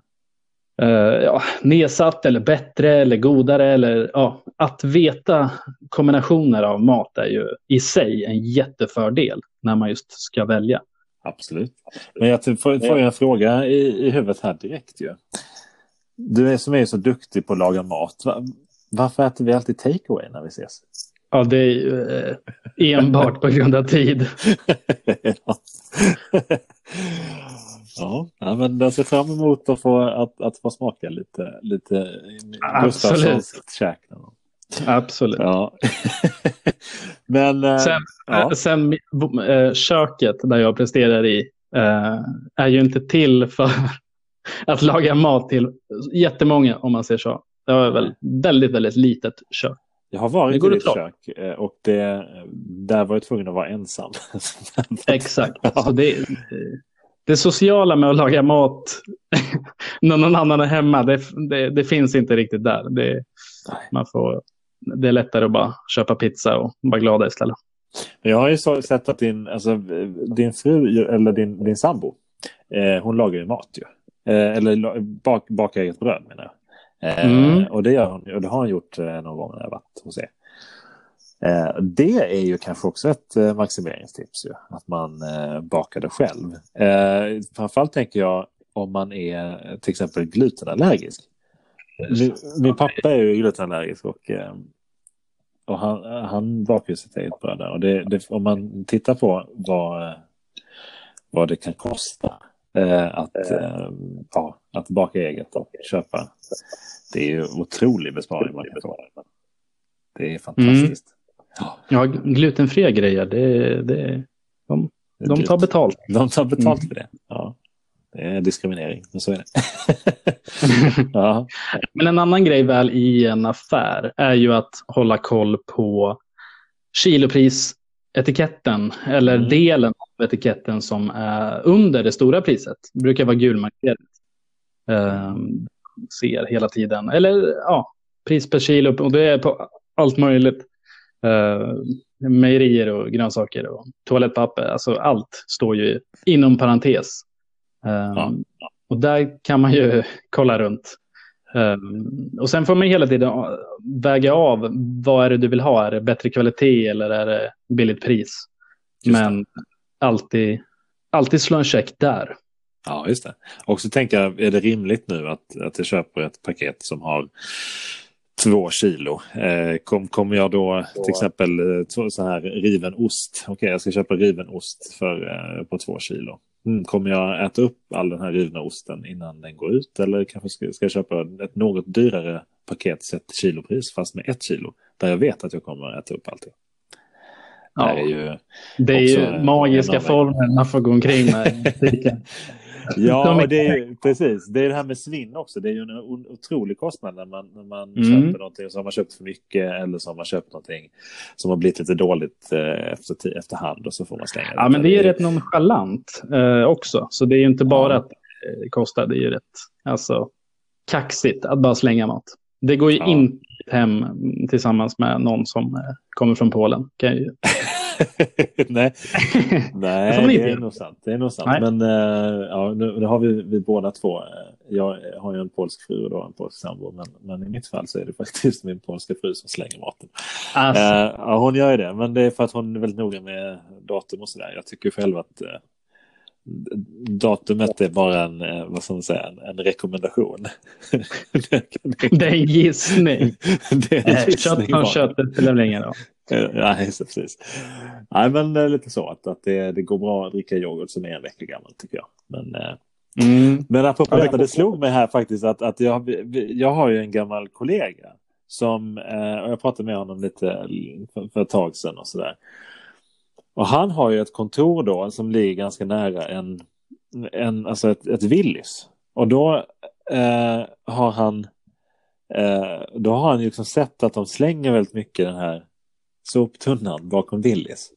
ja, 1.23 1.43
nedsatt 1.63 2.27
eller 2.27 2.41
bättre 2.41 2.95
eller 2.95 3.17
godare. 3.17 3.73
Eller, 3.73 4.11
ja, 4.13 4.43
att 4.57 4.85
veta 4.85 5.51
kombinationer 5.89 6.63
av 6.63 6.83
mat 6.83 7.19
är 7.19 7.27
ju 7.27 7.47
i 7.69 7.81
sig 7.81 8.25
en 8.25 8.45
jättefördel 8.45 9.41
när 9.63 9.77
man 9.77 9.89
just 9.89 10.13
ska 10.13 10.45
välja. 10.45 10.83
absolut. 11.25 11.73
Men 12.15 12.29
jag 12.29 12.45
får, 12.45 12.87
får 12.89 12.99
en 12.99 13.13
fråga 13.13 13.67
i, 13.67 14.07
i 14.07 14.11
huvudet 14.11 14.41
här 14.41 14.55
direkt 14.61 15.01
ju. 15.01 15.15
Du 16.17 16.53
är 16.53 16.57
som 16.57 16.75
är 16.75 16.85
så 16.85 16.97
duktig 16.97 17.47
på 17.47 17.53
att 17.53 17.59
laga 17.59 17.83
mat. 17.83 18.25
Varför 18.91 19.27
äter 19.27 19.45
vi 19.45 19.53
alltid 19.53 19.79
takeaway 19.79 20.29
när 20.31 20.43
vi 20.43 20.49
ses? 20.49 20.81
Ja, 21.31 21.45
det 21.45 21.57
är 21.57 21.71
ju 21.71 22.03
eh, 22.03 22.37
enbart 22.77 23.41
på 23.41 23.49
grund 23.49 23.75
av 23.75 23.83
tid. 23.83 24.27
ja. 27.99 28.55
men 28.55 28.79
jag 28.79 28.93
ser 28.93 29.03
fram 29.03 29.31
emot 29.31 29.69
att 29.69 29.81
få, 29.81 30.01
att, 30.01 30.41
att 30.41 30.59
få 30.59 30.71
smaka 30.71 31.09
lite, 31.09 31.59
lite 31.63 32.09
Gustafssons 32.83 33.63
käk. 33.79 33.99
Absolut. 34.87 35.39
Ja. 35.39 35.73
men, 37.27 37.65
eh, 37.65 37.79
sen, 37.79 38.03
ja. 38.27 38.51
sen 38.55 38.93
äh, 39.49 39.73
köket 39.73 40.37
där 40.43 40.57
jag 40.57 40.77
presterar 40.77 41.27
i 41.27 41.51
är 42.57 42.67
ju 42.67 42.81
inte 42.81 43.01
till 43.01 43.47
för 43.47 43.71
att 44.67 44.83
laga 44.83 45.15
mat 45.15 45.49
till 45.49 45.73
jättemånga 46.13 46.77
om 46.77 46.93
man 46.93 47.05
säger 47.05 47.19
så. 47.19 47.43
Det 47.67 47.73
var 47.73 47.91
väl 47.91 48.15
väldigt, 48.21 48.71
väldigt 48.71 48.97
litet 48.97 49.35
kök. 49.51 49.79
Jag 50.11 50.21
har 50.21 50.29
varit 50.29 50.65
i 50.65 50.69
ditt 50.69 50.85
kök 50.85 51.29
eh, 51.39 51.53
och 51.53 51.73
det, 51.83 52.29
där 52.89 53.05
var 53.05 53.17
jag 53.17 53.23
tvungen 53.23 53.49
att 53.49 53.55
vara 53.55 53.69
ensam. 53.69 54.13
Exakt. 55.07 55.59
Ja. 55.63 55.83
Så 55.83 55.93
det, 55.93 56.17
det 57.27 57.37
sociala 57.37 57.97
med 57.97 58.11
att 58.11 58.17
laga 58.17 58.43
mat 58.43 59.01
när 60.03 60.17
någon 60.17 60.37
annan 60.37 60.61
är 60.61 60.65
hemma, 60.65 61.03
det, 61.03 61.21
det, 61.51 61.71
det 61.71 61.85
finns 61.85 62.15
inte 62.15 62.37
riktigt 62.37 62.65
där. 62.65 62.91
Det, 62.91 63.25
man 63.93 64.07
får, 64.07 64.43
det 64.81 65.09
är 65.09 65.13
lättare 65.13 65.45
att 65.45 65.53
bara 65.53 65.75
köpa 65.95 66.15
pizza 66.15 66.57
och 66.57 66.75
vara 66.81 67.01
glada 67.01 67.27
istället. 67.27 67.57
Jag 68.23 68.37
har 68.37 68.49
ju 68.49 68.57
sett 68.83 69.09
att 69.09 69.19
din, 69.19 69.49
alltså, 69.49 69.77
din 70.37 70.53
fru, 70.53 71.05
eller 71.15 71.33
din, 71.33 71.65
din 71.65 71.77
sambo, 71.77 72.15
eh, 72.75 73.03
hon 73.03 73.17
lagar 73.17 73.41
ju 73.41 73.47
mat 73.47 73.69
ju. 73.77 73.83
Eh, 74.33 74.57
eller 74.57 75.01
bak, 75.01 75.49
bakar 75.49 75.81
eget 75.81 76.01
bröd 76.01 76.23
menar 76.29 76.53
jag. 77.01 77.11
Eh, 77.11 77.27
mm. 77.27 77.65
Och 77.65 77.83
det 77.83 77.93
gör 77.93 78.11
hon 78.11 78.35
och 78.35 78.41
det 78.41 78.49
har 78.49 78.59
hon 78.59 78.69
gjort 78.69 78.99
eh, 78.99 79.23
någon 79.23 79.37
gång 79.37 79.53
när 79.55 79.63
jag 79.63 79.71
varit 79.71 80.03
hos 80.05 80.19
er. 80.19 80.29
Eh, 81.45 81.81
det 81.81 82.13
är 82.13 82.41
ju 82.41 82.59
kanske 82.59 82.89
också 82.89 83.09
ett 83.09 83.37
maximeringstips, 83.57 84.47
ju, 84.47 84.53
att 84.69 84.89
man 84.89 85.21
bakar 85.63 86.01
det 86.01 86.09
själv. 86.09 86.53
Framförallt 87.57 87.93
tänker 87.93 88.21
jag 88.21 88.47
om 88.73 88.93
man 88.93 89.13
är 89.13 89.77
till 89.77 89.91
exempel 89.91 90.25
glutenallergisk. 90.25 91.21
Min, 92.11 92.37
min 92.63 92.77
pappa 92.77 93.11
är 93.11 93.23
ju 93.23 93.35
glutenallergisk 93.35 94.05
och, 94.05 94.31
och 95.65 95.79
han, 95.79 96.05
han 96.05 96.65
bakar 96.65 96.91
ju 96.91 96.97
sitt 96.97 97.17
eget 97.17 97.41
bröd. 97.41 97.61
Och 97.61 97.81
det, 97.81 98.05
det, 98.05 98.31
om 98.31 98.43
man 98.43 98.85
tittar 98.85 99.15
på 99.15 99.49
vad, 99.55 100.15
vad 101.31 101.49
det 101.49 101.57
kan 101.57 101.75
kosta 101.75 102.43
att, 103.13 103.31
ja, 104.31 104.59
att 104.73 104.89
baka 104.89 105.19
eget 105.19 105.55
och 105.55 105.71
köpa 105.91 106.31
det 107.13 107.21
är 107.21 107.29
ju 107.29 107.45
otrolig 107.45 108.15
besparing 108.15 108.55
man 108.55 108.65
kan 108.65 108.83
få. 108.83 108.97
Det 110.19 110.35
är 110.35 110.39
fantastiskt. 110.39 111.07
Mm. 111.09 111.16
Ja, 111.89 112.05
glutenfria 112.05 112.91
grejer, 112.91 113.27
det, 113.27 113.83
det, 113.83 114.25
de, 114.69 114.91
de 115.19 115.45
tar 115.45 115.59
betalt. 115.59 115.97
De 116.09 116.29
tar 116.29 116.45
betalt 116.45 116.83
mm. 116.83 116.89
för 116.89 116.95
det. 116.95 117.09
Ja. 117.29 117.57
Det 118.13 118.23
är 118.23 118.41
diskriminering, 118.41 119.03
men 119.13 119.21
så 119.21 119.33
är 119.33 119.37
det. 119.37 119.45
ja. 121.13 121.47
Men 121.93 122.07
en 122.07 122.19
annan 122.19 122.45
grej 122.45 122.63
väl 122.63 122.91
i 122.91 123.27
en 123.27 123.47
affär 123.47 124.13
är 124.17 124.35
ju 124.35 124.55
att 124.55 124.71
hålla 124.87 125.19
koll 125.19 125.59
på 125.67 126.19
kiloprisetiketten 126.93 128.93
eller 129.07 129.37
mm. 129.37 129.49
delen 129.49 129.93
av 129.99 130.25
etiketten 130.25 130.83
som 130.83 131.11
är 131.11 131.67
under 131.67 132.03
det 132.03 132.13
stora 132.13 132.41
priset. 132.41 132.77
Det 132.93 133.03
brukar 133.03 133.25
vara 133.25 133.37
gulmarkerat. 133.37 133.97
Um, 134.87 135.67
ser 136.21 136.47
hela 136.47 136.69
tiden. 136.69 137.09
Eller 137.09 137.49
ja, 137.49 137.93
pris 138.25 138.51
per 138.51 138.59
kilo 138.59 139.05
och 139.05 139.13
det 139.13 139.23
är 139.23 139.39
på 139.39 139.69
allt 139.95 140.17
möjligt. 140.17 140.67
Uh, 141.25 141.75
mejerier 142.19 142.87
och 142.87 143.11
grönsaker 143.11 143.67
och 143.67 143.87
toalettpapper. 144.05 144.63
Alltså 144.63 144.95
allt 144.95 145.45
står 145.49 145.77
ju 145.77 146.01
inom 146.27 146.59
parentes. 146.59 147.21
Um, 147.85 148.45
ja. 148.59 148.71
Och 148.89 149.01
där 149.01 149.39
kan 149.43 149.61
man 149.61 149.73
ju 149.73 150.03
kolla 150.31 150.59
runt. 150.59 150.97
Um, 151.55 152.31
och 152.41 152.51
sen 152.51 152.67
får 152.67 152.75
man 152.75 152.89
hela 152.89 153.07
tiden 153.07 153.33
väga 154.03 154.35
av 154.35 154.71
vad 155.05 155.27
är 155.27 155.31
det 155.31 155.37
du 155.37 155.49
vill 155.49 155.61
ha. 155.61 155.87
Är 155.87 155.91
det 155.91 156.01
bättre 156.01 156.31
kvalitet 156.31 156.87
eller 156.87 157.11
är 157.11 157.27
det 157.27 157.53
billigt 157.69 158.01
pris? 158.01 158.45
Just 159.05 159.21
Men 159.21 159.43
det. 159.43 159.47
alltid, 159.99 160.61
alltid 161.11 161.43
slå 161.43 161.59
en 161.59 161.65
check 161.65 161.95
där. 161.99 162.37
Ja, 162.87 163.09
just 163.09 163.25
det. 163.25 163.35
Och 163.67 163.81
så 163.81 163.89
tänker 163.91 164.21
jag, 164.21 164.41
är 164.41 164.51
det 164.51 164.61
rimligt 164.61 165.09
nu 165.09 165.29
att, 165.29 165.57
att 165.61 165.79
jag 165.79 165.87
köper 165.87 166.21
ett 166.21 166.43
paket 166.43 166.83
som 166.83 167.03
har 167.03 167.29
två 168.43 168.71
kilo? 168.71 169.21
Eh, 169.35 169.77
kom, 169.85 170.09
kommer 170.09 170.37
jag 170.37 170.51
då 170.51 170.85
till 170.95 171.11
exempel 171.11 171.59
eh, 171.59 172.09
så 172.09 172.23
här 172.23 172.41
riven 172.41 172.95
ost? 172.95 173.45
Okej, 173.45 173.53
okay, 173.53 173.69
jag 173.69 173.81
ska 173.81 173.91
köpa 173.91 174.15
riven 174.15 174.49
ost 174.49 174.97
för, 174.99 175.27
eh, 175.27 175.65
på 175.65 175.79
två 175.79 175.99
kilo. 175.99 176.39
Mm, 176.67 176.85
kommer 176.85 177.11
jag 177.11 177.45
äta 177.45 177.63
upp 177.63 177.79
all 177.95 178.09
den 178.09 178.21
här 178.21 178.33
rivna 178.33 178.61
osten 178.61 179.07
innan 179.07 179.41
den 179.41 179.57
går 179.57 179.75
ut? 179.75 180.01
Eller 180.01 180.25
kanske 180.25 180.49
ska, 180.49 180.73
ska 180.73 180.85
jag 180.85 180.93
köpa 180.93 181.27
ett 181.45 181.57
något 181.57 181.85
dyrare 181.87 182.43
paket 182.69 183.03
sett 183.03 183.23
kilopris 183.41 183.95
fast 183.95 184.15
med 184.15 184.29
ett 184.29 184.43
kilo? 184.43 184.75
Där 184.97 185.09
jag 185.09 185.17
vet 185.17 185.45
att 185.45 185.53
jag 185.53 185.65
kommer 185.65 185.99
äta 185.99 186.15
upp 186.15 186.29
allting. 186.29 186.53
Ja, 187.75 187.95
det 187.95 188.01
är 188.01 188.07
ju, 188.07 188.37
det 188.79 188.95
är 188.95 189.01
ju 189.01 189.45
magiska 189.45 190.01
former 190.01 190.55
man 190.55 190.67
får 190.67 190.81
gå 190.81 190.91
omkring 190.91 191.27
med. 191.27 191.73
Ja, 192.97 193.47
det 193.49 193.67
är, 193.67 193.97
precis. 194.03 194.47
Det 194.47 194.65
är 194.65 194.69
det 194.69 194.75
här 194.75 194.85
med 194.85 194.99
svinn 194.99 195.37
också. 195.37 195.61
Det 195.61 195.69
är 195.69 195.73
ju 195.73 195.83
en 195.83 195.91
otrolig 196.01 196.79
kostnad 196.79 197.15
när 197.15 197.25
man, 197.25 197.49
när 197.55 197.63
man 197.63 197.97
mm. 197.97 198.05
köper 198.05 198.39
någonting 198.39 198.71
så 198.71 198.79
har 198.79 198.83
man 198.83 198.93
köpt 198.93 199.15
för 199.15 199.25
mycket 199.25 199.73
eller 199.73 199.99
så 199.99 200.11
har 200.11 200.15
man 200.15 200.25
köpt 200.25 200.53
någonting 200.53 200.89
som 201.37 201.51
har 201.51 201.57
blivit 201.57 201.79
lite 201.79 201.95
dåligt 201.95 202.53
eh, 202.53 202.93
efter, 202.93 203.39
efterhand 203.39 203.87
och 203.87 203.95
så 203.95 204.05
får 204.05 204.19
man 204.19 204.27
slänga 204.27 204.49
det. 204.49 204.55
Ja, 204.57 204.69
men 204.69 204.83
det 204.83 204.99
är 204.99 205.03
rätt 205.03 205.21
nonchalant 205.21 206.23
eh, 206.33 206.63
också. 206.63 207.07
Så 207.11 207.25
det 207.25 207.37
är 207.37 207.39
ju 207.39 207.47
inte 207.47 207.65
bara 207.65 207.93
ja. 207.93 207.99
att 207.99 208.09
det 208.63 208.69
kostar, 208.71 209.07
det 209.07 209.15
är 209.15 209.21
ju 209.21 209.31
rätt 209.31 209.43
alltså, 209.83 210.29
kaxigt 210.91 211.45
att 211.45 211.59
bara 211.59 211.75
slänga 211.75 212.07
mat. 212.07 212.25
Det 212.61 212.77
går 212.77 212.93
ju 212.93 212.99
ja. 212.99 213.07
inte 213.07 213.47
hem 213.71 214.07
tillsammans 214.49 214.99
med 214.99 215.21
någon 215.21 215.47
som 215.47 215.75
eh, 215.75 215.81
kommer 216.11 216.35
från 216.35 216.51
Polen. 216.51 216.91
Kan 216.97 217.17
ju... 217.17 217.31
Nej, 218.69 218.93
Nej 219.75 220.39
det, 220.39 220.51
är 220.51 220.57
nog 220.57 220.73
sant. 220.73 220.99
Det 221.05 221.13
är 221.13 221.19
nog 221.19 221.33
sant. 221.33 221.61
Men 221.61 221.83
uh, 221.83 222.47
ja, 222.49 222.75
nu, 222.75 223.01
nu, 223.01 223.07
har 223.07 223.19
vi, 223.19 223.43
vi 223.43 223.61
båda 223.61 223.91
två. 223.91 224.19
Uh, 224.19 224.27
jag 224.69 224.99
har 225.19 225.35
ju 225.35 225.41
en 225.41 225.49
polsk 225.49 225.87
fru 225.87 226.05
och 226.05 226.11
då 226.11 226.23
en 226.23 226.33
polsk 226.33 226.59
sambo. 226.59 226.93
Men, 226.93 227.07
men 227.21 227.47
i 227.47 227.49
mitt 227.49 227.67
fall 227.67 227.87
så 227.89 227.99
är 227.99 228.05
det 228.05 228.13
faktiskt 228.17 228.65
min 228.65 228.81
polska 228.81 229.15
fru 229.21 229.35
som 229.35 229.49
slänger 229.49 229.79
maten. 229.79 230.09
Alltså. 230.55 230.83
Uh, 230.83 231.15
ja, 231.19 231.39
hon 231.39 231.55
gör 231.55 231.71
ju 231.71 231.77
det. 231.77 231.95
Men 231.95 232.15
det 232.15 232.23
är 232.23 232.31
för 232.31 232.45
att 232.45 232.53
hon 232.53 232.77
är 232.77 232.81
väldigt 232.81 232.99
noga 232.99 233.21
med 233.21 233.59
datum 233.83 234.21
och 234.21 234.29
sådär. 234.29 234.53
Jag 234.55 234.67
tycker 234.67 234.91
själv 234.91 235.19
att 235.19 235.43
datumet 237.09 237.81
är 237.81 237.89
bara 237.89 238.25
en, 238.25 238.39
vad 238.73 238.83
ska 238.83 238.93
man 238.93 239.03
säga, 239.03 239.23
en, 239.23 239.39
en 239.39 239.57
rekommendation. 239.57 240.45
det 242.11 242.27
är 242.27 242.33
en 242.33 242.45
gissning. 242.45 243.35
det 243.71 243.97
är 243.97 244.09
en 244.09 244.31
gissning. 244.31 244.37
Kött 244.37 244.67
från 244.67 244.87
köttet 244.87 245.33
spelar 245.33 245.61
ingen 245.61 245.83
roll. 245.83 245.95
Nej, 246.53 246.87
precis. 246.87 247.39
Nej, 248.11 248.31
men 248.31 248.57
eh, 248.57 248.69
lite 248.69 248.91
så 248.91 249.09
att, 249.09 249.27
att 249.27 249.43
det, 249.43 249.73
det 249.73 249.83
går 249.83 249.99
bra 249.99 250.27
att 250.27 250.33
dricka 250.33 250.57
yoghurt 250.57 250.91
som 250.91 251.05
är 251.05 251.11
en 251.11 251.23
vecka 251.23 251.45
gammal 251.45 251.73
tycker 251.79 251.97
jag. 251.97 252.07
Men, 252.27 252.55
eh, 252.55 252.75
mm. 253.23 253.65
men 253.69 253.87
apropå 253.87 254.17
detta, 254.17 254.37
det 254.37 254.49
slog 254.49 254.79
mig 254.79 254.91
här 254.91 255.07
faktiskt 255.07 255.45
att, 255.45 255.63
att 255.63 255.81
jag, 255.81 256.11
jag 256.49 256.73
har 256.73 256.89
ju 256.89 257.01
en 257.01 257.11
gammal 257.11 257.49
kollega 257.49 258.09
som, 258.47 258.99
eh, 258.99 259.39
och 259.39 259.51
jag 259.51 259.61
pratade 259.61 259.87
med 259.87 259.97
honom 259.97 260.21
lite 260.21 260.67
för, 261.15 261.29
för 261.29 261.43
ett 261.43 261.49
tag 261.49 261.77
sedan 261.77 261.99
och 261.99 262.07
sådär. 262.07 262.37
Och 263.55 263.67
han 263.67 263.91
har 263.91 264.11
ju 264.11 264.21
ett 264.21 264.33
kontor 264.33 264.83
då 264.83 265.11
som 265.11 265.31
ligger 265.31 265.55
ganska 265.55 265.85
nära 265.85 266.27
en, 266.27 266.61
en 267.33 267.67
alltså 267.67 267.91
ett, 267.91 268.07
ett 268.07 268.23
Willys. 268.23 268.89
Och 269.15 269.29
då 269.29 269.65
eh, 270.11 270.63
har 270.85 271.11
han 271.11 271.47
eh, 272.35 272.83
då 272.95 273.13
har 273.13 273.31
han 273.31 273.41
ju 273.41 273.45
liksom 273.45 273.65
sett 273.65 274.03
att 274.03 274.15
de 274.15 274.27
slänger 274.27 274.73
väldigt 274.73 274.95
mycket 274.95 275.27
den 275.27 275.37
här 275.37 275.65
soptunnan 276.33 277.09
bakom 277.09 277.41
Willys. 277.41 277.91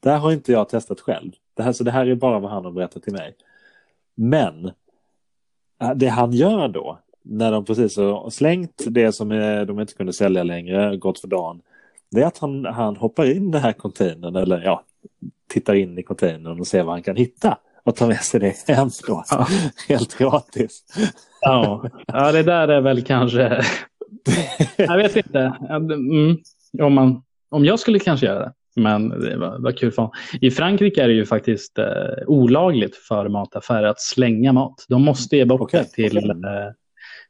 Det 0.00 0.10
här 0.10 0.18
har 0.18 0.32
inte 0.32 0.52
jag 0.52 0.68
testat 0.68 1.00
själv. 1.00 1.32
Det 1.54 1.62
här, 1.62 1.72
så 1.72 1.84
det 1.84 1.90
här 1.90 2.06
är 2.06 2.14
bara 2.14 2.38
vad 2.38 2.50
han 2.50 2.64
har 2.64 2.72
berättat 2.72 3.02
till 3.02 3.12
mig. 3.12 3.34
Men 4.14 4.70
äh, 5.82 5.90
det 5.94 6.08
han 6.08 6.32
gör 6.32 6.68
då, 6.68 6.98
när 7.22 7.52
de 7.52 7.64
precis 7.64 7.96
har 7.96 8.30
slängt 8.30 8.84
det 8.86 9.12
som 9.12 9.28
de 9.66 9.80
inte 9.80 9.94
kunde 9.94 10.12
sälja 10.12 10.42
längre, 10.42 10.96
gått 10.96 11.18
för 11.18 11.28
dagen, 11.28 11.60
det 12.10 12.22
är 12.22 12.26
att 12.26 12.38
han, 12.38 12.64
han 12.64 12.96
hoppar 12.96 13.24
in 13.24 13.48
i 13.48 13.52
den 13.52 13.62
här 13.62 13.72
containern, 13.72 14.36
eller 14.36 14.62
ja, 14.62 14.84
tittar 15.48 15.74
in 15.74 15.98
i 15.98 16.02
containern 16.02 16.60
och 16.60 16.66
ser 16.66 16.82
vad 16.82 16.94
han 16.94 17.02
kan 17.02 17.16
hitta 17.16 17.58
och 17.84 17.96
tar 17.96 18.06
med 18.06 18.20
sig 18.20 18.40
det 18.40 18.74
hem 18.74 18.90
då. 19.06 19.24
Ja. 19.30 19.46
Helt 19.88 20.18
gratis. 20.18 20.84
Ja. 21.40 21.90
ja, 22.06 22.32
det 22.32 22.42
där 22.42 22.68
är 22.68 22.80
väl 22.80 23.02
kanske... 23.04 23.64
Jag 24.76 24.96
vet 24.96 25.16
inte. 25.16 25.52
Mm. 25.70 26.36
Om 26.82 26.94
man 26.94 27.22
om 27.48 27.64
jag 27.64 27.80
skulle 27.80 27.98
kanske 27.98 28.26
göra 28.26 28.38
det. 28.38 28.52
Men 28.76 29.08
det 29.08 29.36
var, 29.36 29.58
var 29.58 29.72
kul 29.72 29.92
för 29.92 30.02
honom. 30.02 30.14
I 30.40 30.50
Frankrike 30.50 31.02
är 31.02 31.08
det 31.08 31.14
ju 31.14 31.26
faktiskt 31.26 31.78
eh, 31.78 31.86
olagligt 32.26 32.96
för 32.96 33.28
mataffärer 33.28 33.86
att 33.86 34.00
slänga 34.00 34.52
mat. 34.52 34.84
De 34.88 35.02
måste 35.02 35.36
ge 35.36 35.44
bort 35.44 35.60
Okej, 35.60 35.80
det 35.80 36.08
till 36.08 36.30
eh, 36.30 36.34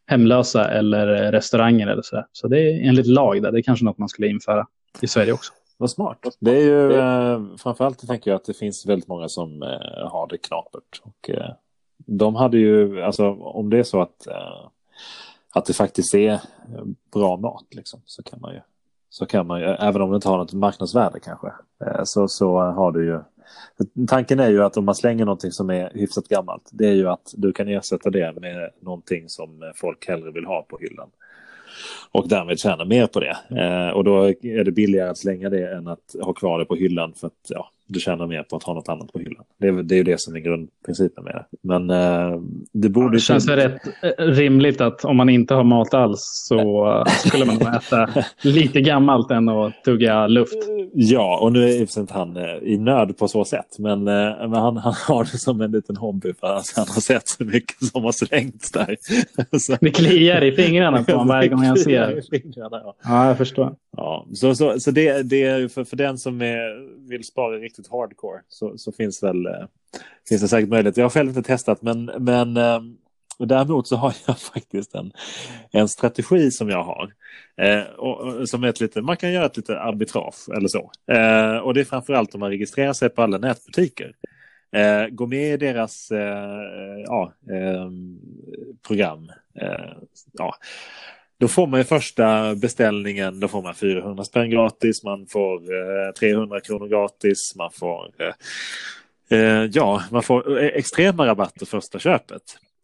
hemlösa 0.07 0.71
eller 0.71 1.33
restauranger 1.33 1.87
eller 1.87 2.03
sådär. 2.03 2.27
Så 2.33 2.49
det 2.49 2.61
är 2.61 2.89
enligt 2.89 3.07
lag 3.07 3.43
där. 3.43 3.53
Det 3.53 3.59
är 3.59 3.63
kanske 3.63 3.85
något 3.85 3.99
man 3.99 4.09
skulle 4.09 4.29
införa 4.29 4.67
i 5.01 5.07
Sverige 5.07 5.33
också. 5.33 5.53
Vad 5.79 5.91
smart. 5.91 6.19
Det 6.41 6.57
är 6.57 6.63
ju 6.63 6.93
eh, 6.93 7.57
framförallt 7.57 8.07
tänker 8.07 8.31
jag 8.31 8.37
att 8.37 8.45
det 8.45 8.55
finns 8.55 8.87
väldigt 8.87 9.09
många 9.09 9.29
som 9.29 9.63
eh, 9.63 10.09
har 10.11 10.27
det 10.29 10.39
knapert. 10.39 11.01
Och, 11.03 11.31
eh, 11.31 11.51
de 11.99 12.35
hade 12.35 12.59
ju, 12.59 13.03
alltså 13.03 13.31
om 13.33 13.71
det 13.71 13.79
är 13.79 13.83
så 13.83 14.01
att, 14.03 14.27
eh, 14.27 14.69
att 15.55 15.65
det 15.65 15.73
faktiskt 15.73 16.15
är 16.15 16.41
bra 17.13 17.37
mat 17.37 17.67
liksom, 17.71 18.01
så 18.05 18.23
kan 18.23 18.41
man 18.41 18.55
ju, 18.55 18.61
så 19.19 19.27
kan 19.27 19.47
man 19.47 19.61
ju, 19.61 19.67
även 19.67 20.03
om 20.03 20.11
det 20.11 20.15
inte 20.17 20.29
har 20.29 20.39
något 20.39 20.53
marknadsvärde 20.53 21.21
kanske, 21.21 21.47
eh, 21.85 22.05
så, 22.05 22.29
så 22.29 22.59
har 22.59 22.93
du 22.93 23.07
ju 23.07 23.21
Tanken 24.09 24.41
är 24.41 24.49
ju 24.49 24.65
att 24.65 24.77
om 24.77 24.85
man 24.85 24.95
slänger 24.95 25.25
någonting 25.25 25.53
som 25.53 25.71
är 25.71 25.91
hyfsat 25.95 26.29
gammalt, 26.29 26.71
det 26.73 26.87
är 26.87 26.93
ju 26.93 27.09
att 27.09 27.35
du 27.37 27.53
kan 27.53 27.69
ersätta 27.69 28.11
det 28.11 28.41
med 28.41 28.71
någonting 28.81 29.29
som 29.29 29.73
folk 29.75 30.09
hellre 30.09 30.31
vill 30.33 30.45
ha 30.45 30.63
på 30.63 30.79
hyllan. 30.79 31.11
Och 32.17 32.29
därmed 32.29 32.59
tjäna 32.59 32.85
mer 32.85 33.07
på 33.07 33.21
det. 33.21 33.37
Eh, 33.51 33.89
och 33.89 34.05
då 34.05 34.25
är 34.43 34.65
det 34.65 34.73
billigare 34.73 35.11
att 35.11 35.19
slänga 35.19 35.51
det 35.51 35.73
än 35.73 35.89
att 35.89 36.17
ha 36.23 36.33
kvar 36.33 36.59
det 36.59 36.65
på 36.65 36.75
hyllan 36.75 37.13
för 37.13 37.27
att 37.27 37.33
ja, 37.49 37.71
du 37.89 38.01
tjänar 38.01 38.27
mer 38.27 38.43
på 38.43 38.57
att 38.57 38.63
ha 38.63 38.75
något 38.75 38.89
annat 38.89 39.13
på 39.13 39.19
hyllan. 39.19 39.45
Det 39.61 39.69
är, 39.69 39.73
det 39.73 39.95
är 39.95 39.97
ju 39.97 40.03
det 40.03 40.21
som 40.21 40.37
är 40.37 40.41
grundprincipen 40.41 41.25
med 41.25 41.35
det. 41.35 41.45
Men 41.63 41.91
eh, 41.91 42.41
det 42.73 42.89
borde... 42.89 43.17
Det 43.17 43.21
känns 43.21 43.49
väl 43.49 43.59
rätt 43.59 43.81
eh, 44.03 44.25
rimligt 44.25 44.81
att 44.81 45.05
om 45.05 45.17
man 45.17 45.29
inte 45.29 45.55
har 45.55 45.65
mat 45.65 45.95
alls 45.95 46.21
så 46.49 46.89
eh, 46.99 47.13
skulle 47.13 47.45
man 47.45 47.75
äta 47.75 48.09
lite 48.43 48.81
gammalt 48.81 49.31
än 49.31 49.49
att 49.49 49.85
tugga 49.85 50.27
luft. 50.27 50.57
Ja, 50.95 51.39
och 51.43 51.53
nu 51.53 51.65
är 51.65 51.69
i 51.69 51.87
inte 52.01 52.15
han 52.15 52.37
eh, 52.37 52.57
i 52.63 52.79
nöd 52.79 53.19
på 53.19 53.29
så 53.29 53.45
sätt. 53.45 53.79
Men, 53.79 54.05
men 54.05 54.53
han, 54.55 54.77
han 54.77 54.95
har 55.09 55.25
det 55.25 55.39
som 55.39 55.61
en 55.61 55.71
liten 55.71 55.97
hobby 55.97 56.33
för 56.41 56.47
att 56.47 56.73
han 56.77 56.87
har 56.89 57.01
sett 57.01 57.29
så 57.29 57.45
mycket 57.45 57.85
som 57.85 58.05
har 58.05 58.13
slängts 58.13 58.73
där. 58.73 58.97
så, 59.59 59.77
Det 59.81 59.91
kliar 59.91 60.45
i 60.45 60.53
fingrarna 60.53 61.03
på 61.03 61.13
honom 61.13 61.29
varje 61.29 61.49
gång 61.49 61.65
jag 61.65 61.79
ser. 61.79 62.06
Fingrarna, 62.31 62.81
ja. 62.85 62.97
Ja, 63.03 63.27
jag 63.29 63.39
förstår. 63.39 63.77
Ja, 63.97 64.27
så, 64.35 64.55
så, 64.55 64.81
så 64.81 64.91
det, 64.91 65.23
det 65.23 65.43
är 65.43 65.69
för, 65.69 65.85
för 65.85 65.97
den 65.97 66.19
som 66.19 66.43
är, 66.43 66.89
vill 67.09 67.25
spara 67.25 67.57
riktigt 67.57 67.89
hardcore 67.89 68.41
så, 68.49 68.79
så 68.79 68.93
finns, 68.93 69.23
väl, 69.23 69.47
eh, 69.47 69.53
finns 70.29 70.43
det 70.43 70.49
säkert 70.49 70.71
möjlighet. 70.71 70.97
Jag 70.97 71.05
har 71.05 71.11
själv 71.11 71.29
inte 71.29 71.43
testat 71.43 71.83
men, 71.83 72.05
men 72.05 72.57
eh, 72.57 72.81
däremot 73.39 73.89
så 73.89 73.97
har 73.97 74.15
jag 74.27 74.39
faktiskt 74.39 74.95
en, 74.95 75.13
en 75.71 75.89
strategi 75.89 76.51
som 76.51 76.69
jag 76.69 76.85
har. 76.85 77.13
Eh, 77.61 77.83
och, 77.97 78.21
och, 78.21 78.49
som 78.49 78.65
är 78.65 78.69
ett 78.69 78.81
lite, 78.81 79.03
man 79.03 79.17
kan 79.17 79.33
göra 79.33 79.47
ett 79.47 79.57
lite 79.57 79.81
arbitrage 79.81 80.49
eller 80.57 80.69
så. 80.69 80.91
Eh, 81.13 81.57
och 81.57 81.75
det 81.75 81.81
är 81.81 81.85
framförallt 81.85 82.35
om 82.35 82.41
man 82.41 82.51
registrerar 82.51 82.93
sig 82.93 83.09
på 83.09 83.23
alla 83.23 83.39
nätbutiker. 83.39 84.13
Eh, 84.73 85.07
gå 85.07 85.27
med 85.27 85.55
i 85.55 85.57
deras 85.57 86.11
eh, 86.11 87.03
ja, 87.07 87.33
program. 88.87 89.31
Ja. 90.33 90.55
Då 91.39 91.49
får 91.49 91.67
man 91.67 91.81
ju 91.81 91.85
första 91.85 92.55
beställningen, 92.55 93.41
då 93.41 93.49
får 93.49 93.63
man 93.63 93.75
400 93.75 94.25
spänn 94.25 94.51
gratis, 94.51 95.05
man 95.05 95.27
får 95.27 95.57
eh, 95.57 96.13
300 96.13 96.61
kronor 96.61 96.89
gratis, 96.89 97.55
man 97.57 97.71
får, 97.73 98.11
eh, 98.19 99.39
eh 99.39 99.65
ja, 99.73 100.03
man 100.11 100.23
får 100.23 100.59
eh, 100.63 100.67
extrema 100.67 101.27
rabatter 101.27 101.67
första 101.67 101.99
köpet. 101.99 102.43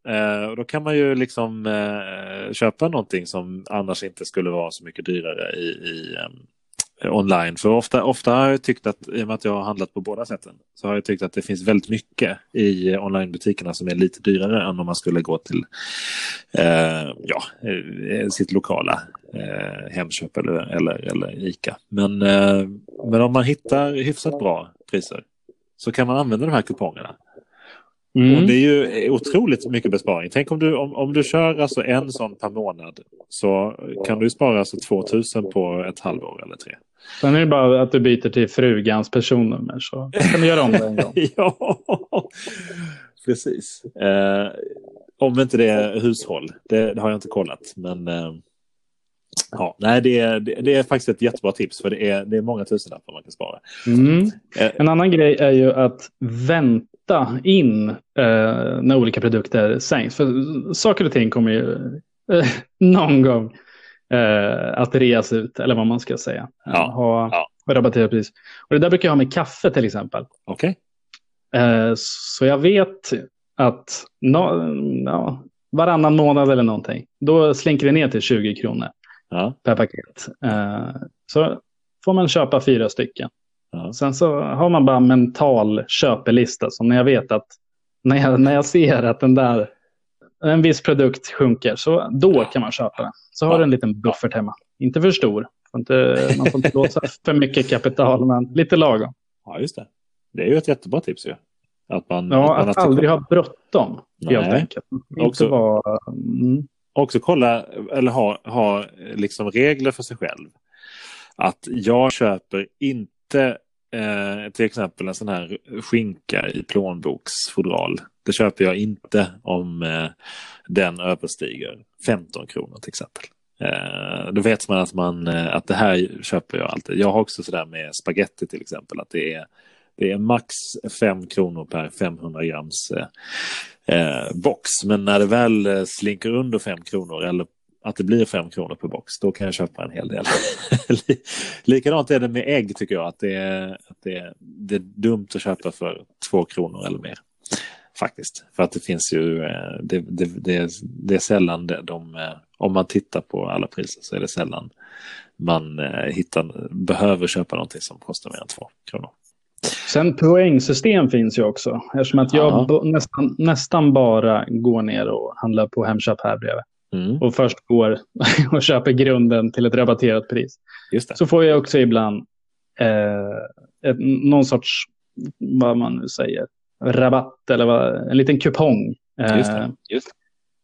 Eh, 0.09 0.45
och 0.51 0.57
då 0.57 0.65
kan 0.65 0.83
man 0.83 0.97
ju 0.97 1.15
liksom 1.15 1.67
eh, 1.67 2.53
köpa 2.53 2.89
någonting 2.89 3.27
som 3.27 3.65
annars 3.71 4.03
inte 4.03 4.25
skulle 4.25 4.51
vara 4.51 4.71
så 4.71 4.85
mycket 4.85 5.05
dyrare 5.05 5.57
i, 5.57 5.67
i 5.67 6.15
eh, 6.15 6.29
online. 7.11 7.57
För 7.57 7.69
ofta, 7.69 8.05
ofta 8.05 8.35
har 8.35 8.49
jag 8.49 8.63
tyckt 8.63 8.87
att, 8.87 9.09
i 9.09 9.23
och 9.23 9.27
med 9.27 9.35
att 9.35 9.45
jag 9.45 9.53
har 9.53 9.63
handlat 9.63 9.95
på 9.95 10.01
båda 10.01 10.27
sätten, 10.27 10.53
så 10.75 10.87
har 10.87 10.95
jag 10.95 11.05
tyckt 11.05 11.23
att 11.23 11.33
det 11.33 11.43
finns 11.43 11.63
väldigt 11.63 11.89
mycket 11.89 12.39
i 12.53 12.97
onlinebutikerna 12.97 13.75
som 13.75 13.89
är 13.89 13.95
lite 13.95 14.21
dyrare 14.21 14.63
än 14.63 14.81
om 14.81 14.87
man 14.87 14.95
skulle 14.95 15.21
gå 15.21 15.39
till 15.39 15.65
eh, 16.53 17.11
ja, 17.25 17.43
eh, 17.63 18.29
sitt 18.29 18.53
lokala 18.53 19.03
eh, 19.35 19.91
Hemköp 19.91 20.37
eller, 20.37 20.77
eller, 20.77 20.95
eller 20.95 21.49
Ica. 21.49 21.77
Men, 21.89 22.23
eh, 22.23 22.69
men 23.11 23.21
om 23.21 23.33
man 23.33 23.45
hittar 23.45 23.93
hyfsat 23.93 24.39
bra 24.39 24.73
priser 24.91 25.25
så 25.77 25.93
kan 25.93 26.07
man 26.07 26.17
använda 26.17 26.47
de 26.47 26.53
här 26.53 26.63
kupongerna. 26.63 27.17
Mm. 28.15 28.37
Och 28.37 28.43
det 28.47 28.53
är 28.53 28.59
ju 28.59 29.11
otroligt 29.11 29.71
mycket 29.71 29.91
besparing. 29.91 30.31
Tänk 30.33 30.51
om 30.51 30.59
du, 30.59 30.77
om, 30.77 30.95
om 30.95 31.13
du 31.13 31.23
kör 31.23 31.59
alltså 31.59 31.85
en 31.85 32.13
sån 32.13 32.35
per 32.35 32.51
månad 32.51 33.01
så 33.29 33.75
kan 34.07 34.19
du 34.19 34.31
spara 34.31 34.59
alltså 34.59 34.77
2000 34.89 35.51
på 35.51 35.85
ett 35.89 36.01
halvår 36.01 36.43
eller 36.45 36.57
tre. 36.57 36.75
Sen 37.21 37.35
är 37.35 37.41
det 37.41 37.47
bara 37.47 37.83
att 37.83 37.93
du 37.93 38.01
byter 38.01 38.29
till 38.29 38.49
frugans 38.49 39.11
personnummer 39.11 39.79
så 39.81 40.11
kan 40.33 40.41
du 40.41 40.47
göra 40.47 40.63
om 40.63 40.73
det 40.73 40.87
en 40.87 40.97
gång. 40.97 41.13
ja, 41.37 42.29
precis. 43.27 43.85
Eh, 43.85 44.49
om 45.19 45.41
inte 45.41 45.57
det 45.57 45.69
är 45.69 46.01
hushåll, 46.01 46.49
det, 46.69 46.95
det, 46.95 47.01
har 47.01 47.11
jag 47.11 47.17
inte 47.17 47.29
kollat. 47.29 47.73
Men 47.77 48.09
eh, 48.09 48.33
ja, 49.51 49.77
nej, 49.79 50.01
det, 50.01 50.19
är, 50.19 50.41
det, 50.41 50.55
det, 50.55 50.75
är 50.75 50.83
faktiskt 50.83 51.09
ett 51.09 51.23
jättebra 51.23 51.53
tips 51.53 51.83
för 51.83 51.91
det 51.91 52.11
är, 52.11 52.25
det 52.25 52.37
är 52.37 52.43
många 52.43 52.65
tusenlappar 52.65 53.13
man 53.13 53.23
kan 53.23 53.33
spara. 53.33 53.59
Mm. 53.87 54.27
Eh, 54.59 54.71
en 54.75 54.89
annan 54.89 55.11
grej 55.11 55.37
är 55.41 55.51
ju 55.51 55.73
att 55.73 56.11
vänta 56.21 57.39
in 57.45 57.89
eh, 57.89 58.83
när 58.83 58.97
olika 58.97 59.21
produkter 59.21 59.79
sänks. 59.79 60.17
För 60.17 60.33
saker 60.73 61.05
och 61.05 61.13
ting 61.13 61.31
kommer 61.31 61.51
ju 61.51 61.73
eh, 62.33 62.47
någon 62.81 63.23
gång 63.23 63.57
eh, 64.13 64.81
att 64.81 64.95
reas 64.95 65.33
ut, 65.33 65.61
eller 65.61 65.75
vad 65.75 65.87
man 65.87 66.01
ska 66.01 66.17
säga. 66.19 66.49
Ja, 66.65 66.91
ha, 66.91 67.29
ja. 67.33 67.49
ha 67.67 67.75
rabatterat 67.75 68.11
pris. 68.11 68.31
Och 68.69 68.75
det 68.75 68.79
där 68.79 68.91
brukar 68.91 69.09
jag 69.09 69.11
ha 69.13 69.17
med 69.17 69.33
kaffe 69.33 69.71
till 69.71 69.85
exempel. 69.85 70.27
Okej. 70.45 70.79
Eh, 71.55 71.93
så 71.97 72.47
jag 72.47 72.59
vet 72.59 73.13
att 73.57 74.05
no, 74.21 74.39
ja, 75.05 75.43
varannan 75.73 76.17
månad 76.17 76.51
eller 76.51 76.63
någonting, 76.63 77.07
då 77.21 77.55
slinker 77.55 77.87
det 77.87 77.93
ner 77.93 78.09
till 78.09 78.21
20 78.21 78.55
kronor 78.55 78.89
Ja. 79.29 79.55
per 79.65 79.77
paket. 79.77 80.29
Eh, 80.45 80.89
så 81.33 81.61
får 82.05 82.13
man 82.13 82.29
köpa 82.29 82.61
fyra 82.61 82.89
stycken. 82.89 83.31
Ja. 83.71 83.93
Sen 83.93 84.15
så 84.15 84.41
har 84.41 84.69
man 84.69 84.85
bara 84.85 85.01
mental 85.01 85.85
köpelista. 85.89 86.71
Så 86.71 86.85
när 86.85 86.97
jag 86.97 87.05
vet 87.05 87.33
att 87.33 87.47
när 88.05 88.17
jag, 88.17 88.41
när 88.41 88.55
jag 88.55 88.65
ser 88.65 89.03
att 89.03 89.21
den 89.21 89.35
där 89.35 89.71
en 90.43 90.63
viss 90.63 90.83
produkt 90.83 91.27
sjunker, 91.33 91.77
så 91.77 92.09
då 92.13 92.45
kan 92.45 92.63
man 92.63 92.73
köpa 92.73 93.03
den. 93.03 93.13
Så 93.31 93.47
har 93.47 93.59
du 93.59 93.65
en 93.65 93.71
liten 93.71 94.01
buffert 94.01 94.35
hemma. 94.35 94.55
Inte 94.79 95.01
för 95.01 95.11
stor. 95.11 95.49
Får 95.71 95.81
inte, 95.81 96.29
man 96.39 96.47
får 96.51 96.59
inte 96.59 96.71
låsa 96.75 97.01
för 97.25 97.33
mycket 97.35 97.69
kapital, 97.69 98.27
men 98.27 98.45
lite 98.45 98.77
lagom. 98.77 99.15
ja, 99.47 99.59
just 99.61 99.77
det. 99.77 99.87
Det 100.33 100.43
är 100.43 100.47
ju 100.47 100.57
ett 100.57 100.69
jättebra 100.69 101.01
tips 101.01 101.27
ju. 101.27 101.35
Att 101.89 102.09
man, 102.09 102.31
Ja, 102.31 102.47
man 102.47 102.69
att 102.69 102.77
har- 102.77 102.85
aldrig 102.85 103.11
ha 103.11 103.25
bråttom, 103.31 104.01
helt 104.29 104.47
enkelt. 104.55 104.85
Också- 105.21 105.49
vara... 105.49 105.99
Mm, 106.09 106.69
också 106.93 107.21
kolla 107.21 107.63
eller 107.93 108.11
ha, 108.11 108.39
ha 108.45 108.85
liksom 109.15 109.51
regler 109.51 109.91
för 109.91 110.03
sig 110.03 110.17
själv. 110.17 110.49
Att 111.37 111.59
jag 111.67 112.13
köper 112.13 112.67
inte 112.81 113.59
eh, 113.93 114.53
till 114.53 114.65
exempel 114.65 115.09
en 115.09 115.15
sån 115.15 115.29
här 115.29 115.59
skinka 115.83 116.49
i 116.49 116.63
plånboksfodral. 116.63 118.01
Det 118.23 118.33
köper 118.33 118.65
jag 118.65 118.77
inte 118.77 119.27
om 119.43 119.83
eh, 119.83 120.07
den 120.69 121.01
överstiger 121.01 121.79
15 122.07 122.47
kronor 122.47 122.79
till 122.83 122.89
exempel. 122.89 123.25
Eh, 123.61 124.33
då 124.33 124.41
vet 124.41 124.69
man 124.69 124.79
att, 124.79 124.95
man 124.95 125.27
eh, 125.27 125.55
att 125.55 125.67
det 125.67 125.75
här 125.75 126.23
köper 126.23 126.59
jag 126.59 126.71
alltid. 126.71 126.99
Jag 126.99 127.13
har 127.13 127.21
också 127.21 127.43
sådär 127.43 127.65
med 127.65 127.95
spaghetti 127.95 128.47
till 128.47 128.61
exempel. 128.61 129.01
Att 129.01 129.11
det 129.11 129.35
är, 129.35 129.47
det 129.97 130.11
är 130.11 130.19
max 130.19 130.55
5 131.01 131.27
kronor 131.27 131.65
per 131.65 131.89
500 131.89 132.45
grams 132.45 132.91
eh, 132.91 133.07
eh, 133.97 134.33
box. 134.35 134.71
Men 134.85 135.05
när 135.05 135.19
det 135.19 135.27
väl 135.27 135.67
eh, 135.67 135.83
slinker 135.87 136.35
under 136.35 136.59
5 136.59 136.83
kronor 136.83 137.25
eller 137.25 137.47
att 137.85 137.97
det 137.97 138.05
blir 138.05 138.25
5 138.25 138.51
kronor 138.51 138.75
per 138.75 138.89
box, 138.89 139.19
då 139.19 139.33
kan 139.33 139.45
jag 139.45 139.55
köpa 139.55 139.85
en 139.85 139.91
hel 139.91 140.09
del. 140.09 140.25
Li- 140.89 141.23
Likadant 141.65 142.11
är 142.11 142.21
det 142.21 142.29
med 142.29 142.45
ägg 142.47 142.77
tycker 142.77 142.95
jag, 142.95 143.07
att 143.07 143.19
det 143.19 143.35
är, 143.35 143.73
att 143.73 143.97
det 144.05 144.17
är, 144.17 144.35
det 144.39 144.75
är 144.75 144.79
dumt 144.79 145.27
att 145.35 145.41
köpa 145.43 145.73
för 145.73 146.05
2 146.31 146.45
kronor 146.45 146.87
eller 146.87 146.99
mer. 146.99 147.15
Faktiskt, 147.99 148.45
för 148.57 148.63
att 148.63 148.73
det 148.73 148.81
finns 148.81 149.13
ju, 149.13 149.45
eh, 149.45 149.79
det, 149.83 150.01
det, 150.09 150.25
det, 150.45 150.57
är, 150.57 150.69
det 150.83 151.15
är 151.15 151.19
sällan 151.19 151.67
det, 151.67 151.81
de, 151.83 152.15
eh, 152.15 152.21
om 152.59 152.73
man 152.73 152.87
tittar 152.87 153.21
på 153.21 153.49
alla 153.49 153.67
priser 153.67 154.01
så 154.03 154.17
är 154.17 154.21
det 154.21 154.29
sällan 154.29 154.71
man 155.37 155.79
eh, 155.79 155.87
hittar, 156.15 156.69
behöver 156.71 157.27
köpa 157.27 157.57
någonting 157.57 157.81
som 157.81 157.99
kostar 157.99 158.31
mer 158.31 158.41
än 158.41 158.47
2 158.47 158.69
kronor. 158.91 159.11
Sen 159.93 160.17
poängsystem 160.17 161.11
finns 161.11 161.39
ju 161.39 161.43
också. 161.43 161.81
Eftersom 161.95 162.19
att 162.19 162.33
jag 162.35 162.67
Ja. 162.69 162.83
nästan, 162.85 163.35
nästan 163.39 163.93
bara 163.93 164.45
går 164.49 164.83
ner 164.83 165.09
och 165.09 165.33
handlar 165.37 165.67
på 165.67 165.85
Hemköp 165.85 166.21
här 166.21 166.37
bredvid. 166.39 166.63
Mm, 166.93 167.17
Och 167.23 167.35
först 167.35 167.67
går 167.67 167.99
och 168.53 168.63
köper 168.63 168.91
grunden 168.93 169.53
till 169.53 169.67
ett 169.67 169.75
rabatterat 169.75 170.29
pris. 170.29 170.57
just 170.93 171.09
det. 171.09 171.17
Så 171.17 171.27
får 171.27 171.45
jag 171.45 171.59
också 171.59 171.79
ibland 171.79 172.27
eh, 172.81 173.91
ett, 173.91 173.97
någon 174.25 174.45
sorts, 174.45 174.69
vad 175.39 175.77
man 175.77 175.97
nu 175.97 176.09
säger, 176.09 176.47
rabatt 176.85 177.51
eller 177.51 177.65
vad, 177.67 178.11
en 178.11 178.17
liten 178.17 178.39
kupong. 178.41 178.95
Eh, 179.21 179.37
Just 179.39 179.51
det. 179.53 179.73
Just 179.89 180.11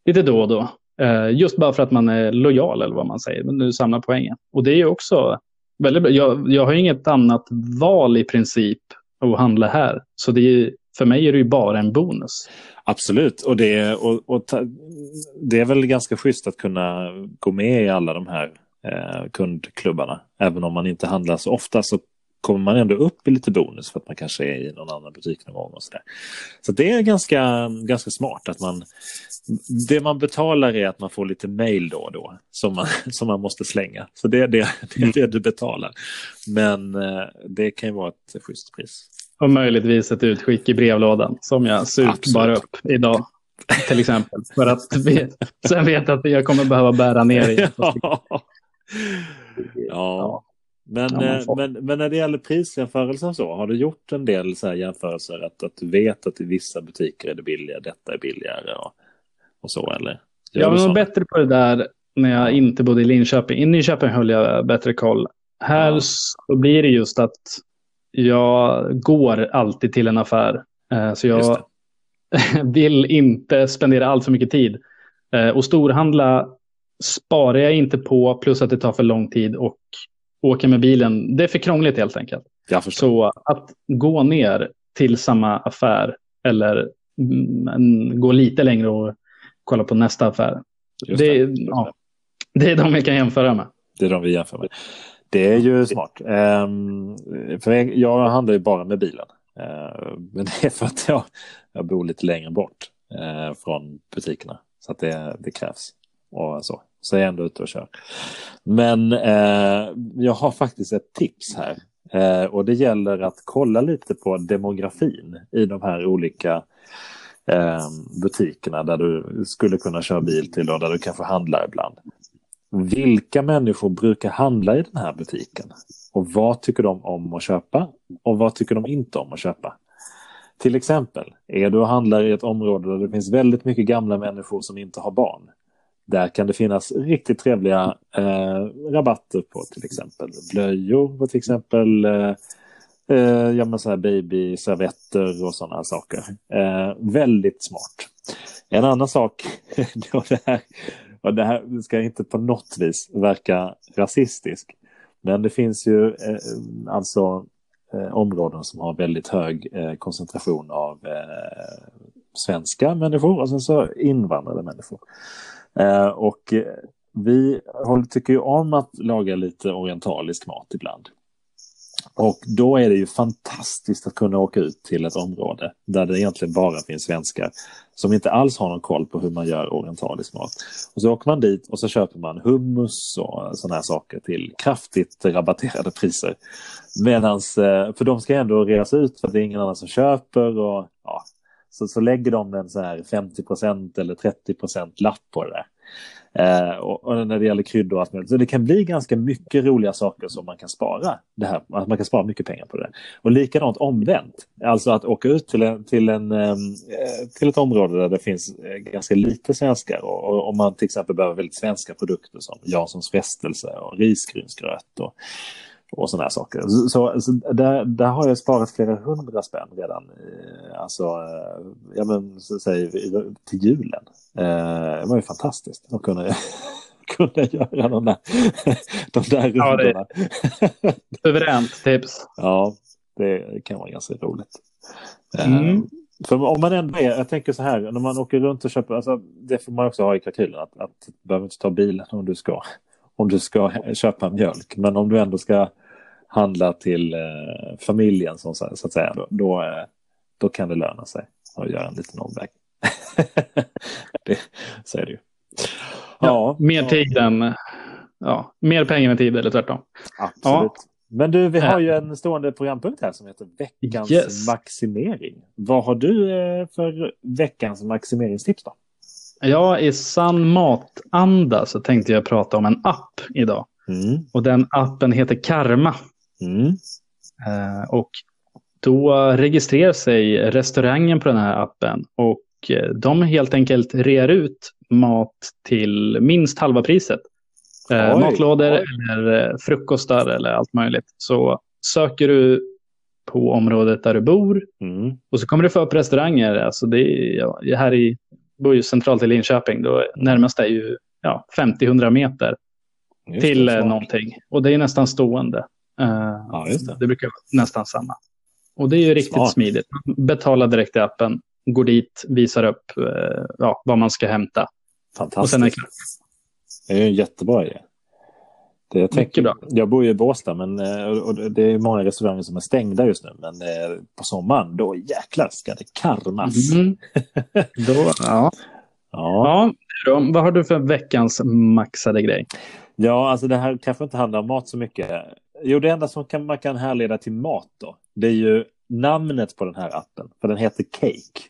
Lite 0.05 0.23
då 0.23 0.41
och 0.41 0.49
då. 0.49 0.71
Eh, 1.01 1.31
just 1.31 1.57
bara 1.57 1.73
för 1.73 1.83
att 1.83 1.91
man 1.91 2.09
är 2.09 2.33
lojal 2.33 2.83
eller 2.83 2.95
vad 2.95 3.07
man 3.07 3.21
säger. 3.21 3.43
Men 3.45 3.59
nu 3.59 3.73
samlar 3.73 4.01
poängen. 4.01 4.37
Och 4.53 4.65
det 4.65 4.71
är 4.73 4.77
ju 4.77 4.87
också 4.87 5.39
väldigt 5.79 6.03
bra. 6.03 6.13
Jag, 6.13 6.53
jag 6.53 6.67
har 6.67 6.73
inget 6.73 7.09
annat 7.09 7.47
val 7.81 8.17
i 8.17 8.25
princip 8.25 8.79
att 9.21 9.39
handla 9.39 9.67
här. 9.67 10.03
Så 10.15 10.33
det 10.33 10.41
är, 10.41 10.73
för 10.99 11.05
mig 11.05 11.29
är 11.29 11.33
det 11.33 11.39
ju 11.39 11.45
bara 11.45 11.79
en 11.79 11.93
bonus. 11.93 12.49
Absolut, 12.91 13.43
och 13.43 13.57
det, 13.57 13.95
och, 13.95 14.23
och 14.27 14.47
ta, 14.47 14.65
det 15.43 15.61
är 15.61 15.65
väl 15.65 15.87
ganska 15.87 16.17
schysst 16.17 16.47
att 16.47 16.57
kunna 16.57 17.11
gå 17.39 17.53
med 17.53 17.85
i 17.85 17.89
alla 17.89 18.15
de 18.15 18.27
här 18.27 18.53
eh, 18.87 19.31
kundklubbarna. 19.31 20.21
Även 20.39 20.65
om 20.65 20.73
man 20.73 20.87
inte 20.87 21.07
handlar 21.07 21.37
så 21.37 21.53
ofta 21.53 21.83
så 21.83 21.99
kommer 22.41 22.59
man 22.59 22.77
ändå 22.77 22.95
upp 22.95 23.29
i 23.29 23.31
lite 23.31 23.51
bonus 23.51 23.91
för 23.91 24.01
att 24.01 24.07
man 24.07 24.17
kanske 24.17 24.45
är 24.45 24.57
i 24.57 24.73
någon 24.73 24.91
annan 24.91 25.13
butik 25.13 25.47
någon 25.47 25.55
gång 25.55 25.73
och 25.73 25.83
så 25.83 25.91
där. 25.91 26.03
Så 26.61 26.73
det 26.73 26.91
är 26.91 27.01
ganska, 27.01 27.69
ganska 27.69 28.11
smart 28.11 28.49
att 28.49 28.61
man 28.61 28.85
det 29.89 30.01
man 30.01 30.19
betalar 30.19 30.77
är 30.77 30.87
att 30.87 31.01
man 31.01 31.11
får 31.11 31.27
lite 31.27 31.49
mail 31.49 31.89
då 31.89 31.99
och 31.99 32.13
då 32.13 32.39
som 32.51 32.75
man, 32.75 32.87
som 33.11 33.29
man 33.29 33.41
måste 33.41 33.65
slänga. 33.65 34.09
Så 34.15 34.29
det 34.29 34.39
är 34.39 34.49
det, 34.49 34.69
det, 34.97 35.03
är 35.03 35.13
det 35.13 35.27
du 35.27 35.41
betalar. 35.41 35.93
Men 36.47 36.95
eh, 36.95 37.25
det 37.49 37.71
kan 37.71 37.89
ju 37.89 37.95
vara 37.95 38.09
ett 38.09 38.43
schysst 38.43 38.73
pris. 38.77 39.09
Och 39.41 39.51
möjligtvis 39.51 40.13
ett 40.13 40.23
utskick 40.23 40.69
i 40.69 40.75
brevlådan 40.75 41.39
som 41.41 41.67
jag 41.67 41.89
surt 41.89 42.33
bara 42.35 42.57
upp 42.57 42.77
idag. 42.85 43.27
Till 43.89 44.01
exempel. 44.01 44.41
För 44.55 44.67
att 44.67 44.97
vi, 45.05 45.29
sen 45.69 45.85
vet 45.85 46.09
att 46.09 46.21
jag 46.25 46.45
kommer 46.45 46.65
behöva 46.65 46.93
bära 46.93 47.25
ner 47.25 47.47
det. 47.47 47.73
ja. 47.77 48.23
ja. 49.75 50.45
Men, 50.91 51.09
ja, 51.21 51.55
men, 51.57 51.73
men 51.73 51.99
när 51.99 52.09
det 52.09 52.17
gäller 52.17 52.39
prisjämförelser 52.39 53.33
så, 53.33 53.55
har 53.55 53.67
du 53.67 53.77
gjort 53.77 54.13
en 54.13 54.25
del 54.25 54.57
så 54.57 54.75
jämförelser 54.75 55.47
att, 55.47 55.63
att 55.63 55.73
du 55.81 55.91
vet 55.91 56.27
att 56.27 56.41
i 56.41 56.45
vissa 56.45 56.81
butiker 56.81 57.29
är 57.29 57.35
det 57.35 57.43
billigare, 57.43 57.81
detta 57.81 58.15
är 58.15 58.19
billigare 58.19 58.73
och, 58.73 58.93
och 59.61 59.71
så 59.71 59.93
eller? 59.93 60.21
Gör 60.53 60.63
jag 60.63 60.71
var 60.71 60.95
bättre 60.95 61.25
på 61.25 61.39
det 61.39 61.47
där 61.47 61.89
när 62.17 62.31
jag 62.31 62.53
inte 62.53 62.83
bodde 62.83 63.01
i 63.01 63.05
Linköping. 63.05 63.59
I 63.59 63.67
Nyköping 63.67 64.09
höll 64.09 64.29
jag 64.29 64.67
bättre 64.67 64.93
koll. 64.93 65.27
Här 65.61 65.93
ja. 65.93 66.01
så 66.01 66.57
blir 66.57 66.83
det 66.83 66.89
just 66.89 67.19
att 67.19 67.33
jag 68.11 69.01
går 69.03 69.41
alltid 69.53 69.93
till 69.93 70.07
en 70.07 70.19
affär. 70.19 70.65
Eh, 70.93 71.15
så 71.15 71.27
jag 71.27 71.63
vill 72.65 73.05
inte 73.05 73.69
spendera 73.69 74.07
allt 74.07 74.25
för 74.25 74.33
mycket 74.33 74.51
tid. 74.51 74.77
Eh, 75.35 75.49
och 75.49 75.65
storhandla 75.65 76.49
sparar 77.03 77.59
jag 77.59 77.75
inte 77.75 77.99
på, 77.99 78.35
plus 78.35 78.63
att 78.63 78.71
det 78.71 78.79
tar 78.79 78.93
för 78.93 79.03
lång 79.03 79.31
tid 79.31 79.57
och 79.57 79.77
åka 80.43 80.69
med 80.69 80.81
bilen, 80.81 81.37
det 81.37 81.45
är 81.45 81.49
för 81.49 81.59
krångligt 81.59 81.97
helt 81.97 82.17
enkelt. 82.17 82.45
Så 82.91 83.33
att 83.45 83.71
gå 83.87 84.23
ner 84.23 84.71
till 84.93 85.19
samma 85.19 85.57
affär 85.57 86.17
eller 86.49 86.91
mm, 87.19 88.21
gå 88.21 88.33
lite 88.33 88.63
längre 88.63 88.89
och 88.89 89.15
kolla 89.65 89.85
på 89.85 89.95
nästa 89.95 90.27
affär. 90.27 90.63
Det, 91.07 91.17
det, 91.17 91.55
ja, 91.57 91.93
det 92.55 92.71
är 92.71 92.77
de 92.77 92.93
vi 92.93 93.03
kan 93.03 93.15
jämföra 93.15 93.55
med. 93.55 93.67
Det 93.99 94.07
är 94.07 94.11
de 94.11 94.23
vi 94.23 94.33
jämför 94.33 94.59
med. 94.59 94.69
Det 95.31 95.55
är 95.55 95.59
ju 95.59 95.87
smart. 95.87 96.21
Um, 96.21 97.17
för 97.61 97.73
jag 97.73 98.29
handlar 98.29 98.55
ju 98.55 98.61
bara 98.61 98.85
med 98.85 98.99
bilen. 98.99 99.27
Uh, 99.61 100.19
men 100.33 100.45
det 100.45 100.65
är 100.65 100.71
för 100.71 100.87
att 100.87 101.05
jag, 101.09 101.25
jag 101.73 101.85
bor 101.85 102.05
lite 102.05 102.27
längre 102.27 102.51
bort 102.51 102.91
uh, 103.15 103.55
från 103.55 103.99
butikerna. 104.15 104.59
Så 104.81 104.93
att 104.93 104.99
det, 104.99 105.37
det 105.39 105.51
krävs. 105.51 105.91
Och 106.31 106.65
så. 106.65 106.83
Så 107.01 107.17
är 107.17 107.21
jag 107.21 107.29
ändå 107.29 107.45
ute 107.45 107.63
och 107.63 107.69
kör. 107.69 107.89
Men 108.65 109.13
uh, 109.13 109.93
jag 110.15 110.33
har 110.33 110.51
faktiskt 110.51 110.93
ett 110.93 111.13
tips 111.13 111.57
här. 111.57 111.77
Eh, 112.13 112.45
och 112.45 112.65
det 112.65 112.75
gäller 112.75 113.19
att 113.19 113.43
kolla 113.45 113.81
lite 113.81 114.15
på 114.15 114.37
demografin 114.37 115.41
i 115.53 115.67
de 115.67 115.83
här 115.83 116.07
olika 116.07 116.63
ehm, 117.47 118.21
butikerna 118.23 118.83
där 118.83 118.97
du 118.97 119.45
skulle 119.45 119.79
kunna 119.79 120.03
köra 120.03 120.21
bil 120.21 120.53
till 120.53 120.71
och 120.71 120.81
där 120.81 120.91
du 120.91 120.99
kanske 120.99 121.25
handlar 121.25 121.65
ibland. 121.69 121.99
Vilka 122.71 123.43
människor 123.43 123.89
brukar 123.89 124.31
handla 124.31 124.77
i 124.77 124.83
den 124.83 124.97
här 124.97 125.13
butiken? 125.13 125.73
Och 126.13 126.33
vad 126.33 126.63
tycker 126.63 126.83
de 126.83 127.05
om 127.05 127.35
att 127.35 127.43
köpa? 127.43 127.89
Och 128.23 128.39
vad 128.39 128.55
tycker 128.55 128.75
de 128.75 128.87
inte 128.87 129.19
om 129.19 129.33
att 129.33 129.39
köpa? 129.39 129.77
Till 130.59 130.75
exempel, 130.75 131.35
är 131.47 131.71
du 131.71 131.79
och 131.79 131.89
handlar 131.89 132.25
i 132.25 132.33
ett 132.33 132.43
område 132.43 132.89
där 132.89 133.07
det 133.07 133.13
finns 133.13 133.33
väldigt 133.33 133.65
mycket 133.65 133.87
gamla 133.87 134.19
människor 134.19 134.61
som 134.61 134.79
inte 134.79 135.01
har 135.01 135.11
barn. 135.11 135.51
Där 136.05 136.29
kan 136.29 136.47
det 136.47 136.53
finnas 136.53 136.93
riktigt 136.93 137.39
trevliga 137.39 137.97
eh, 138.17 138.65
rabatter 138.91 139.41
på 139.41 139.63
till 139.73 139.85
exempel 139.85 140.31
blöjor, 140.53 141.23
och 141.23 141.31
till 141.31 141.39
exempel 141.39 142.05
eh, 142.05 142.35
eh, 143.11 143.51
ja, 143.51 143.65
men 143.65 143.79
så 143.79 143.91
här 143.91 143.97
babyservetter 143.97 145.45
och 145.45 145.55
sådana 145.55 145.85
saker. 145.85 146.19
Eh, 146.53 146.97
väldigt 146.99 147.63
smart. 147.63 148.09
En 148.69 148.85
annan 148.85 149.09
sak, 149.09 149.43
det 150.29 150.43
här 150.47 150.61
och 151.21 151.35
det 151.35 151.45
här 151.45 151.81
ska 151.81 152.01
inte 152.01 152.25
på 152.25 152.39
något 152.39 152.77
vis 152.79 153.11
verka 153.15 153.75
rasistisk. 153.97 154.77
Men 155.21 155.43
det 155.43 155.51
finns 155.51 155.87
ju 155.87 156.09
eh, 156.09 156.39
alltså 156.89 157.47
eh, 157.93 158.15
områden 158.17 158.65
som 158.65 158.81
har 158.81 158.95
väldigt 158.95 159.29
hög 159.29 159.69
eh, 159.73 159.95
koncentration 159.95 160.71
av 160.71 161.07
eh, 161.07 161.89
svenska 162.33 162.95
människor 162.95 163.41
och 163.41 163.49
sen 163.49 163.61
så 163.61 163.93
invandrade 163.93 164.63
människor. 164.63 164.99
Eh, 165.75 166.07
och 166.07 166.53
eh, 166.53 166.75
vi 167.13 167.61
tycker 168.11 168.33
ju 168.33 168.39
om 168.39 168.75
att 168.75 168.91
laga 168.99 169.37
lite 169.37 169.73
orientalisk 169.73 170.47
mat 170.47 170.67
ibland. 170.75 171.09
Och 172.15 172.39
då 172.47 172.77
är 172.77 172.89
det 172.89 172.97
ju 172.97 173.07
fantastiskt 173.07 174.07
att 174.07 174.15
kunna 174.15 174.39
åka 174.39 174.61
ut 174.61 174.83
till 174.83 175.05
ett 175.05 175.17
område 175.17 175.73
där 175.87 176.07
det 176.07 176.21
egentligen 176.21 176.53
bara 176.53 176.81
finns 176.81 177.05
svenskar 177.05 177.51
som 177.95 178.13
inte 178.13 178.31
alls 178.31 178.59
har 178.59 178.69
någon 178.69 178.81
koll 178.81 179.07
på 179.07 179.21
hur 179.21 179.31
man 179.31 179.47
gör 179.47 179.73
orientalisk 179.75 180.35
mat. 180.35 180.51
Och 180.95 181.03
så 181.03 181.13
åker 181.13 181.31
man 181.31 181.41
dit 181.41 181.69
och 181.69 181.81
så 181.81 181.89
köper 181.89 182.19
man 182.19 182.41
hummus 182.45 183.19
och 183.19 183.59
sådana 183.59 183.75
här 183.75 183.83
saker 183.83 184.21
till 184.21 184.55
kraftigt 184.59 185.25
rabatterade 185.25 185.91
priser. 185.91 186.35
Medans, 187.05 187.59
eh, 187.59 187.93
för 187.95 188.05
de 188.05 188.21
ska 188.21 188.35
ändå 188.35 188.65
reas 188.65 188.95
ut 188.95 189.21
för 189.21 189.29
det 189.29 189.39
är 189.39 189.43
ingen 189.43 189.61
annan 189.61 189.77
som 189.77 189.89
köper 189.89 190.59
och 190.59 190.89
ja, 191.05 191.25
så, 191.71 191.89
så 191.89 192.01
lägger 192.01 192.31
de 192.31 192.55
en 192.55 192.71
så 192.71 192.81
här 192.81 192.99
50% 192.99 194.01
eller 194.01 194.15
30% 194.15 194.93
lapp 195.03 195.21
på 195.31 195.45
det 195.45 195.51
där. 195.51 195.67
Eh, 196.35 196.71
och, 196.71 197.05
och, 197.05 197.27
när 197.27 197.39
det 197.39 197.45
gäller 197.45 197.63
kryddor 197.63 197.97
och 197.97 198.01
allt 198.01 198.13
möjligt. 198.13 198.31
Så 198.31 198.37
det 198.37 198.47
kan 198.47 198.65
bli 198.65 198.85
ganska 198.85 199.17
mycket 199.17 199.65
roliga 199.65 199.93
saker 199.93 200.29
som 200.29 200.45
man 200.45 200.57
kan 200.57 200.69
spara. 200.69 201.19
Det 201.37 201.47
här, 201.47 201.61
att 201.73 201.89
man 201.89 201.99
kan 201.99 202.05
spara 202.05 202.23
mycket 202.23 202.47
pengar 202.47 202.67
på 202.67 202.77
det. 202.77 202.91
Och 203.23 203.31
likadant 203.31 203.77
omvänt. 203.77 204.47
Alltså 204.65 204.91
att 204.91 205.05
åka 205.05 205.29
ut 205.29 205.49
till, 205.49 205.63
en, 205.63 205.85
till, 205.85 206.09
en, 206.09 206.33
ehm, 206.33 206.59
eh, 206.69 207.29
till 207.39 207.49
ett 207.49 207.59
område 207.59 207.99
där 207.99 208.09
det 208.09 208.19
finns 208.19 208.59
eh, 208.59 208.77
ganska 208.77 209.15
lite 209.15 209.55
svenskar. 209.55 210.05
Och, 210.05 210.49
om 210.49 210.57
man 210.57 210.75
till 210.75 210.85
exempel 210.85 211.17
behöver 211.17 211.37
väldigt 211.37 211.55
svenska 211.55 211.95
produkter 211.95 212.41
som 212.41 212.59
Janssons 212.63 213.11
frestelse 213.11 213.69
och 213.69 213.99
risgrynsgröt. 213.99 215.01
Och, 215.01 215.15
och 215.93 216.11
sådana 216.11 216.25
här 216.25 216.31
saker. 216.31 216.63
Så, 216.69 217.21
så, 217.21 217.33
där, 217.33 217.85
där, 217.85 218.07
har 218.07 218.29
jag 218.29 218.39
sparat 218.39 218.71
flera 218.71 218.97
hundra 218.97 219.43
spänn 219.43 219.69
redan. 219.77 220.11
Alltså, 220.77 221.03
ja 221.95 222.05
men 222.05 222.41
så 222.41 222.59
säg 222.59 222.91
till 223.45 223.65
julen. 223.65 224.05
Det 224.33 225.03
var 225.07 225.17
ju 225.17 225.23
fantastiskt 225.23 225.93
att 225.93 226.03
kunna, 226.03 226.25
kunna 227.17 227.45
göra 227.51 227.89
de 227.89 228.05
där, 228.05 228.17
de 229.13 229.23
där 229.31 229.53
ja, 229.55 229.77
rundorna. 229.77 230.07
Suveränt 231.23 231.85
tips. 231.85 232.27
Ja, 232.37 232.75
det 233.17 233.65
kan 233.65 233.79
vara 233.79 233.91
ganska 233.91 234.15
roligt. 234.15 234.61
Mm. 235.39 235.89
För 236.29 236.43
om 236.43 236.61
man 236.61 236.73
ändå 236.73 236.99
är, 236.99 237.03
jag 237.03 237.29
tänker 237.29 237.53
så 237.53 237.63
här, 237.63 237.81
när 237.81 238.01
man 238.01 238.19
åker 238.19 238.41
runt 238.41 238.65
och 238.65 238.71
köper, 238.71 238.95
alltså, 238.95 239.17
det 239.17 239.65
får 239.65 239.73
man 239.73 239.87
också 239.87 240.03
ha 240.03 240.17
i 240.17 240.21
kalkylen, 240.21 240.61
att, 240.61 240.81
att 240.81 240.91
du 241.07 241.13
behöver 241.29 241.45
inte 241.45 241.59
ta 241.59 241.71
bilen 241.71 242.07
om 242.11 242.25
du 242.25 242.35
ska 242.35 242.63
om 243.19 243.29
du 243.29 243.39
ska 243.39 243.73
köpa 243.95 244.31
mjölk. 244.31 244.77
Men 244.77 244.97
om 244.97 245.09
du 245.09 245.19
ändå 245.19 245.39
ska 245.39 245.69
handla 246.27 246.73
till 246.73 247.15
eh, 247.15 247.79
familjen 247.79 248.39
som, 248.39 248.55
så 248.55 248.65
att 248.65 248.93
säga, 248.93 249.13
då, 249.15 249.27
då, 249.31 249.63
eh, 249.63 249.85
då, 250.39 250.49
kan 250.49 250.69
det 250.69 250.75
löna 250.75 251.05
sig 251.05 251.27
att 251.57 251.71
göra 251.71 251.89
en 251.89 251.95
liten 251.95 252.21
omväg. 252.21 252.49
det, 254.25 254.39
så 254.85 254.99
är 254.99 255.07
det 255.07 255.11
ju. 255.11 255.19
Ja, 255.59 255.67
ja 256.21 256.57
mer 256.59 256.83
tid 256.83 257.17
än, 257.17 257.55
ja, 258.19 258.53
mer 258.61 258.85
pengar 258.85 259.09
med 259.09 259.19
tid 259.19 259.37
eller 259.37 259.51
tvärtom. 259.51 259.79
Absolut. 260.19 260.73
Ja. 260.75 260.75
Men 261.11 261.31
du, 261.31 261.49
vi 261.49 261.61
har 261.61 261.81
ju 261.81 261.91
en 261.91 262.17
stående 262.17 262.53
programpunkt 262.53 263.03
här 263.03 263.13
som 263.13 263.27
heter 263.27 263.49
veckans 263.59 264.11
yes. 264.11 264.47
maximering. 264.47 265.45
Vad 265.55 265.85
har 265.85 265.95
du 265.95 266.31
eh, 266.31 266.67
för 266.67 267.13
veckans 267.23 267.83
maximeringstips 267.83 268.63
då? 268.63 268.75
Ja, 269.41 269.79
i 269.79 269.93
sann 269.93 270.49
matanda 270.49 271.67
så 271.67 271.81
tänkte 271.81 272.13
jag 272.13 272.25
prata 272.25 272.57
om 272.57 272.67
en 272.67 272.81
app 272.85 273.21
idag. 273.35 273.67
Mm. 273.89 274.27
Och 274.33 274.43
den 274.43 274.67
appen 274.71 275.13
heter 275.13 275.43
Karma. 275.43 275.95
Mm. 276.41 276.67
Eh, 277.47 277.91
och 277.91 278.11
då 278.81 279.13
registrerar 279.37 279.93
sig 279.93 280.51
restaurangen 280.51 281.21
på 281.21 281.29
den 281.29 281.37
här 281.37 281.63
appen 281.63 282.05
och 282.15 282.71
eh, 282.71 282.91
de 282.91 283.23
helt 283.23 283.55
enkelt 283.55 283.95
rear 283.95 284.29
ut 284.29 284.73
mat 284.91 285.37
till 285.69 286.19
minst 286.21 286.59
halva 286.59 286.83
priset. 286.83 287.21
Eh, 287.91 288.15
oj, 288.15 288.21
matlådor 288.21 288.73
oj. 288.73 288.85
eller 289.13 289.57
frukostar 289.61 290.27
eller 290.27 290.51
allt 290.51 290.73
möjligt. 290.73 291.15
Så 291.17 291.61
söker 291.87 292.29
du 292.29 292.63
på 293.25 293.53
området 293.53 294.03
där 294.03 294.15
du 294.15 294.21
bor 294.21 294.63
mm. 294.81 295.13
och 295.31 295.41
så 295.41 295.47
kommer 295.47 295.65
du 295.65 295.71
få 295.71 295.81
upp 295.81 295.95
restauranger. 295.95 296.55
Alltså 296.55 296.87
det 296.87 297.01
är, 297.01 297.37
ja, 297.63 297.77
här 297.77 297.95
i 297.95 298.17
bor 298.59 298.75
ju 298.75 298.83
centralt 298.83 299.23
i 299.23 299.27
Linköping. 299.27 299.83
Då 299.83 300.05
närmast 300.17 300.59
är 300.59 300.67
ju 300.67 300.97
ja, 301.21 301.47
50-100 301.57 302.11
meter 302.11 302.57
Just 303.31 303.41
till 303.41 303.67
det, 303.67 303.79
eh, 303.79 303.85
någonting. 303.87 304.33
Och 304.51 304.63
det 304.63 304.75
är 304.75 304.79
nästan 304.79 305.07
stående. 305.07 305.59
Eh, 306.01 306.07
Ja, 306.53 306.67
det. 306.87 306.97
det 307.01 307.07
brukar 307.07 307.27
vara 307.27 307.63
nästan 307.63 307.87
samma. 307.87 308.15
Och 308.77 308.89
det 308.89 308.97
är 308.97 309.01
ju 309.01 309.15
riktigt 309.15 309.35
Smart. 309.35 309.53
smidigt. 309.53 309.87
Betala 310.17 310.67
direkt 310.67 310.97
i 310.97 310.99
appen, 310.99 311.41
går 311.67 311.85
dit, 311.85 312.25
visar 312.29 312.65
upp 312.65 312.83
eh, 312.97 313.45
ja, 313.59 313.83
vad 313.85 313.99
man 313.99 314.11
ska 314.11 314.29
hämta. 314.29 314.63
Och 314.63 314.69
Fantastiskt. 315.17 315.51
sen 315.53 315.63
är 315.63 315.67
det 315.67 315.71
klart. 315.71 315.89
Det 316.89 316.95
är 316.95 316.99
ju 316.99 317.05
en 317.05 317.15
jättebra 317.15 317.67
idé. 317.67 317.79
Det 318.91 319.01
jag, 319.01 319.11
tänker, 319.11 319.43
bra. 319.43 319.55
jag 319.69 319.89
bor 319.89 320.05
ju 320.05 320.11
i 320.11 320.15
Båstad 320.15 320.55
men, 320.55 320.81
eh, 320.81 321.07
och 321.07 321.51
det 321.51 321.63
är 321.63 321.79
många 321.79 322.05
restauranger 322.05 322.43
som 322.43 322.57
är 322.57 322.61
stängda 322.61 323.07
just 323.07 323.25
nu. 323.25 323.31
Men 323.39 323.55
eh, 323.55 323.97
på 324.17 324.25
sommaren, 324.25 324.77
då 324.77 324.95
jäklar 324.95 325.49
ska 325.51 325.75
det 325.75 325.93
karmas. 325.93 326.73
Mm. 326.73 326.97
Då, 327.87 328.13
ja. 328.23 328.51
Ja. 328.51 328.51
Ja, 329.11 329.73
då, 330.07 330.33
vad 330.33 330.43
har 330.43 330.53
du 330.53 330.65
för 330.65 330.79
veckans 330.79 331.41
maxade 331.45 332.23
grej? 332.23 332.47
ja, 332.97 333.31
alltså 333.31 333.49
det 333.49 333.57
här 333.57 333.79
kanske 333.83 334.05
inte 334.05 334.17
handlar 334.17 334.39
om 334.39 334.47
mat 334.47 334.69
så 334.69 334.77
mycket. 334.77 335.11
Jo, 335.63 335.81
det 335.81 335.89
enda 335.91 336.09
som 336.09 336.25
kan, 336.25 336.47
man 336.47 336.59
kan 336.59 336.77
härleda 336.77 337.19
till 337.19 337.33
mat 337.33 337.69
då, 337.81 337.97
det 338.15 338.27
är 338.27 338.33
ju 338.33 338.65
namnet 338.89 339.57
på 339.57 339.65
den 339.65 339.75
här 339.75 339.97
appen. 339.97 340.31
För 340.41 340.49
den 340.49 340.57
heter 340.57 340.85
Cake. 340.91 341.49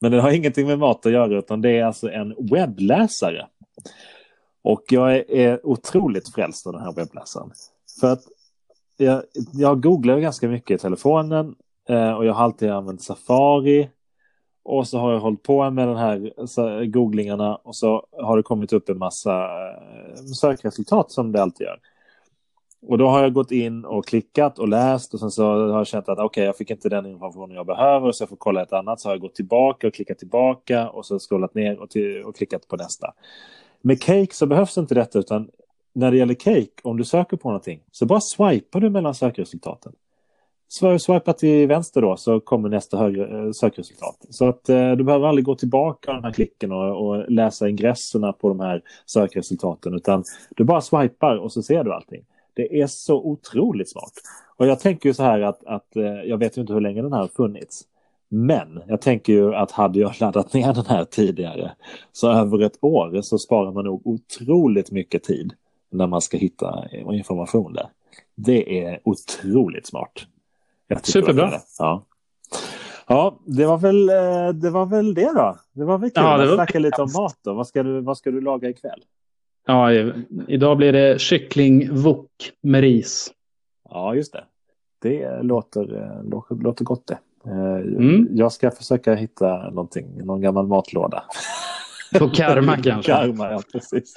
Men 0.00 0.12
den 0.12 0.20
har 0.20 0.30
ingenting 0.30 0.66
med 0.66 0.78
mat 0.78 1.06
att 1.06 1.12
göra 1.12 1.38
utan 1.38 1.62
det 1.62 1.70
är 1.70 1.84
alltså 1.84 2.10
en 2.10 2.34
webbläsare. 2.50 3.46
Och 4.64 4.82
jag 4.88 5.16
är, 5.16 5.30
är 5.30 5.66
otroligt 5.66 6.34
frälst 6.34 6.66
av 6.66 6.72
den 6.72 6.82
här 6.82 6.92
webbläsaren. 6.92 7.50
För 8.00 8.12
att 8.12 8.22
jag, 8.96 9.22
jag 9.52 9.82
googlar 9.82 10.18
ganska 10.18 10.48
mycket 10.48 10.74
i 10.74 10.82
telefonen 10.82 11.54
eh, 11.88 12.12
och 12.12 12.26
jag 12.26 12.34
har 12.34 12.44
alltid 12.44 12.70
använt 12.70 13.02
Safari. 13.02 13.90
Och 14.64 14.88
så 14.88 14.98
har 14.98 15.12
jag 15.12 15.20
hållit 15.20 15.42
på 15.42 15.70
med 15.70 15.88
den 15.88 15.96
här 15.96 16.46
så, 16.46 16.84
googlingarna 16.86 17.56
och 17.56 17.76
så 17.76 18.06
har 18.12 18.36
det 18.36 18.42
kommit 18.42 18.72
upp 18.72 18.88
en 18.88 18.98
massa 18.98 19.44
eh, 19.44 20.24
sökresultat 20.40 21.10
som 21.10 21.32
det 21.32 21.42
alltid 21.42 21.66
gör. 21.66 21.80
Och 22.86 22.98
då 22.98 23.06
har 23.06 23.22
jag 23.22 23.32
gått 23.32 23.50
in 23.50 23.84
och 23.84 24.06
klickat 24.06 24.58
och 24.58 24.68
läst 24.68 25.14
och 25.14 25.20
sen 25.20 25.30
så 25.30 25.44
har 25.44 25.78
jag 25.78 25.86
känt 25.86 26.08
att 26.08 26.18
okej, 26.18 26.44
jag 26.44 26.56
fick 26.56 26.70
inte 26.70 26.88
den 26.88 27.06
informationen 27.06 27.56
jag 27.56 27.66
behöver 27.66 28.12
så 28.12 28.22
jag 28.22 28.28
får 28.28 28.36
kolla 28.36 28.62
ett 28.62 28.72
annat. 28.72 29.00
Så 29.00 29.08
har 29.08 29.14
jag 29.14 29.20
gått 29.20 29.34
tillbaka 29.34 29.86
och 29.86 29.94
klickat 29.94 30.18
tillbaka 30.18 30.88
och 30.88 31.06
så 31.06 31.18
scrollat 31.18 31.54
ner 31.54 31.78
och, 31.78 31.90
till, 31.90 32.22
och 32.22 32.36
klickat 32.36 32.68
på 32.68 32.76
nästa. 32.76 33.14
Med 33.86 34.02
Cake 34.02 34.34
så 34.34 34.46
behövs 34.46 34.78
inte 34.78 34.94
detta 34.94 35.18
utan 35.18 35.50
när 35.92 36.10
det 36.10 36.16
gäller 36.16 36.34
Cake, 36.34 36.70
om 36.82 36.96
du 36.96 37.04
söker 37.04 37.36
på 37.36 37.48
någonting 37.48 37.80
så 37.92 38.06
bara 38.06 38.20
swipar 38.20 38.80
du 38.80 38.90
mellan 38.90 39.14
sökresultaten. 39.14 39.92
Så 40.68 40.98
swipa 40.98 41.32
till 41.32 41.68
vänster 41.68 42.02
då 42.02 42.16
så 42.16 42.40
kommer 42.40 42.68
nästa 42.68 42.96
högre, 42.96 43.46
eh, 43.46 43.50
sökresultat. 43.50 44.16
Så 44.30 44.48
att 44.48 44.68
eh, 44.68 44.92
du 44.92 45.04
behöver 45.04 45.26
aldrig 45.28 45.44
gå 45.44 45.54
tillbaka 45.54 46.12
den 46.12 46.24
här 46.24 46.32
klicken 46.32 46.72
och, 46.72 47.06
och 47.06 47.30
läsa 47.30 47.68
ingresserna 47.68 48.32
på 48.32 48.48
de 48.48 48.60
här 48.60 48.82
sökresultaten 49.06 49.94
utan 49.94 50.24
du 50.56 50.64
bara 50.64 50.80
swipar 50.80 51.36
och 51.36 51.52
så 51.52 51.62
ser 51.62 51.84
du 51.84 51.92
allting. 51.92 52.24
Det 52.54 52.80
är 52.80 52.86
så 52.86 53.16
otroligt 53.16 53.90
smart. 53.90 54.12
Och 54.56 54.66
jag 54.66 54.80
tänker 54.80 55.08
ju 55.08 55.14
så 55.14 55.22
här 55.22 55.40
att, 55.40 55.64
att 55.64 55.96
eh, 55.96 56.04
jag 56.04 56.38
vet 56.38 56.56
ju 56.56 56.60
inte 56.60 56.72
hur 56.72 56.80
länge 56.80 57.02
den 57.02 57.12
här 57.12 57.20
har 57.20 57.28
funnits. 57.28 57.84
Men 58.34 58.82
jag 58.86 59.00
tänker 59.00 59.32
ju 59.32 59.54
att 59.54 59.70
hade 59.70 59.98
jag 59.98 60.12
laddat 60.20 60.52
ner 60.52 60.74
den 60.74 60.86
här 60.86 61.04
tidigare 61.04 61.72
så 62.12 62.30
över 62.30 62.62
ett 62.62 62.78
år 62.80 63.22
så 63.22 63.38
sparar 63.38 63.72
man 63.72 63.84
nog 63.84 64.06
otroligt 64.06 64.90
mycket 64.90 65.22
tid 65.24 65.52
när 65.90 66.06
man 66.06 66.20
ska 66.20 66.36
hitta 66.36 66.84
information 67.12 67.72
där. 67.72 67.88
Det 68.34 68.84
är 68.84 69.00
otroligt 69.04 69.86
smart. 69.86 70.26
Superbra. 71.02 71.44
att 71.44 71.52
det. 71.52 71.60
Ja. 71.78 72.04
Ja, 73.06 73.38
det 73.46 73.66
var, 73.66 73.78
väl, 73.78 74.08
eh, 74.08 74.48
det 74.48 74.70
var 74.70 74.86
väl 74.86 75.14
det 75.14 75.32
då. 75.34 75.56
Det 75.72 75.84
var 75.84 75.98
väl 75.98 76.10
kul 76.10 76.24
Ja, 76.24 76.36
det 76.36 76.42
att 76.42 76.48
var 76.48 76.56
snacka 76.56 76.78
lite 76.78 77.02
om 77.02 77.12
mat 77.16 77.38
då. 77.42 77.54
Vad 77.54 77.66
ska 77.66 77.82
du, 77.82 78.00
vad 78.00 78.18
ska 78.18 78.30
du 78.30 78.40
laga 78.40 78.68
ikväll? 78.68 79.04
Ja, 79.66 79.92
idag 80.48 80.76
blir 80.76 80.92
det 80.92 81.20
kycklingwok 81.20 82.52
med 82.60 82.80
ris. 82.80 83.32
Ja, 83.90 84.14
just 84.14 84.32
det. 84.32 84.44
Det 85.02 85.42
låter, 85.42 86.02
eh, 86.02 86.24
låter, 86.30 86.54
låter 86.54 86.84
gott 86.84 87.06
det. 87.06 87.18
Eh, 87.46 87.74
Mm. 87.74 88.28
Jag 88.30 88.52
ska 88.52 88.70
försöka 88.70 89.14
hitta 89.14 89.70
någonting, 89.70 90.26
någon 90.26 90.40
gammal 90.40 90.66
matlåda. 90.66 91.24
På 92.18 92.28
karma 92.28 92.76
kanske. 92.82 93.12
Karma, 93.12 93.50
ja 93.50 93.60
precis. 93.72 94.14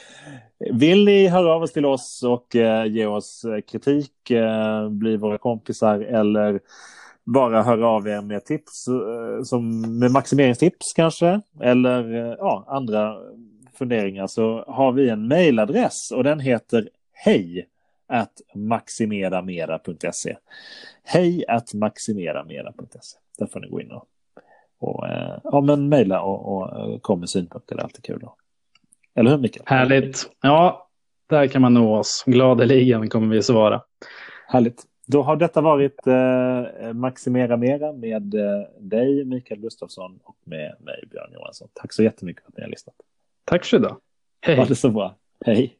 Vill 0.72 1.04
ni 1.04 1.26
höra 1.28 1.54
av 1.54 1.62
oss 1.62 1.72
till 1.72 1.86
oss 1.86 2.22
och 2.22 2.56
eh, 2.56 2.86
ge 2.86 3.06
oss 3.06 3.44
eh, 3.44 3.60
kritik, 3.60 4.30
eh, 4.30 4.88
bli 4.88 5.16
våra 5.16 5.38
kompisar 5.38 6.00
eller 6.00 6.60
bara 7.24 7.62
höra 7.62 7.88
av 7.88 8.08
er 8.08 8.20
med 8.20 8.44
tips, 8.44 8.88
eh, 8.88 9.42
som 9.44 9.80
med 9.98 10.10
maximeringstips 10.10 10.92
kanske, 10.96 11.40
eller 11.60 12.36
ja, 12.38 12.64
andra 12.68 13.16
funderingar 13.78 14.26
så 14.26 14.64
har 14.68 14.92
vi 14.92 15.08
en 15.08 15.28
mejladress 15.28 16.10
och 16.10 16.24
den 16.24 16.40
heter 16.40 16.88
hej 17.12 17.66
at 18.08 18.32
maximeramera.se. 18.54 20.36
Hej 21.04 21.44
at 21.48 21.74
maximeramera.se. 21.74 23.18
Där 23.38 23.46
får 23.46 23.60
ni 23.60 23.68
gå 23.68 23.80
in 23.80 23.90
och, 23.90 24.06
och 24.78 25.08
eh, 25.08 25.38
ja, 25.44 25.60
men 25.60 25.88
mejla 25.88 26.22
och, 26.22 26.56
och 26.56 26.78
eh, 26.78 26.98
kom 26.98 27.20
med 27.20 27.28
synpunkter. 27.28 27.76
Det 27.76 27.80
är 27.80 27.84
alltid 27.84 28.04
kul. 28.04 28.18
Då. 28.20 28.36
Eller 29.14 29.30
hur 29.30 29.38
Mikael? 29.38 29.64
Härligt. 29.66 30.30
Ja, 30.42 30.88
där 31.26 31.46
kan 31.46 31.62
man 31.62 31.74
nå 31.74 31.98
oss. 31.98 32.24
Gladeligen 32.26 33.08
kommer 33.08 33.34
vi 33.34 33.42
svara. 33.42 33.82
Härligt. 34.46 34.82
Då 35.06 35.22
har 35.22 35.36
detta 35.36 35.60
varit 35.60 36.06
eh, 36.06 36.92
Maximera 36.92 37.56
Mera 37.56 37.92
med 37.92 38.34
eh, 38.34 38.62
dig 38.80 39.24
Mikael 39.24 39.60
Gustafsson 39.60 40.18
och 40.24 40.36
med 40.44 40.76
mig 40.80 41.04
Björn 41.10 41.32
Johansson. 41.32 41.68
Tack 41.72 41.92
så 41.92 42.02
jättemycket 42.02 42.42
för 42.42 42.50
att 42.50 42.56
ni 42.56 42.62
har 42.62 42.70
lyssnat. 42.70 42.94
Tack 43.44 43.64
så 43.64 43.78
du 43.78 43.88
Ha 44.56 44.64
det 44.64 44.74
så 44.74 44.90
bra. 44.90 45.16
Hej! 45.46 45.76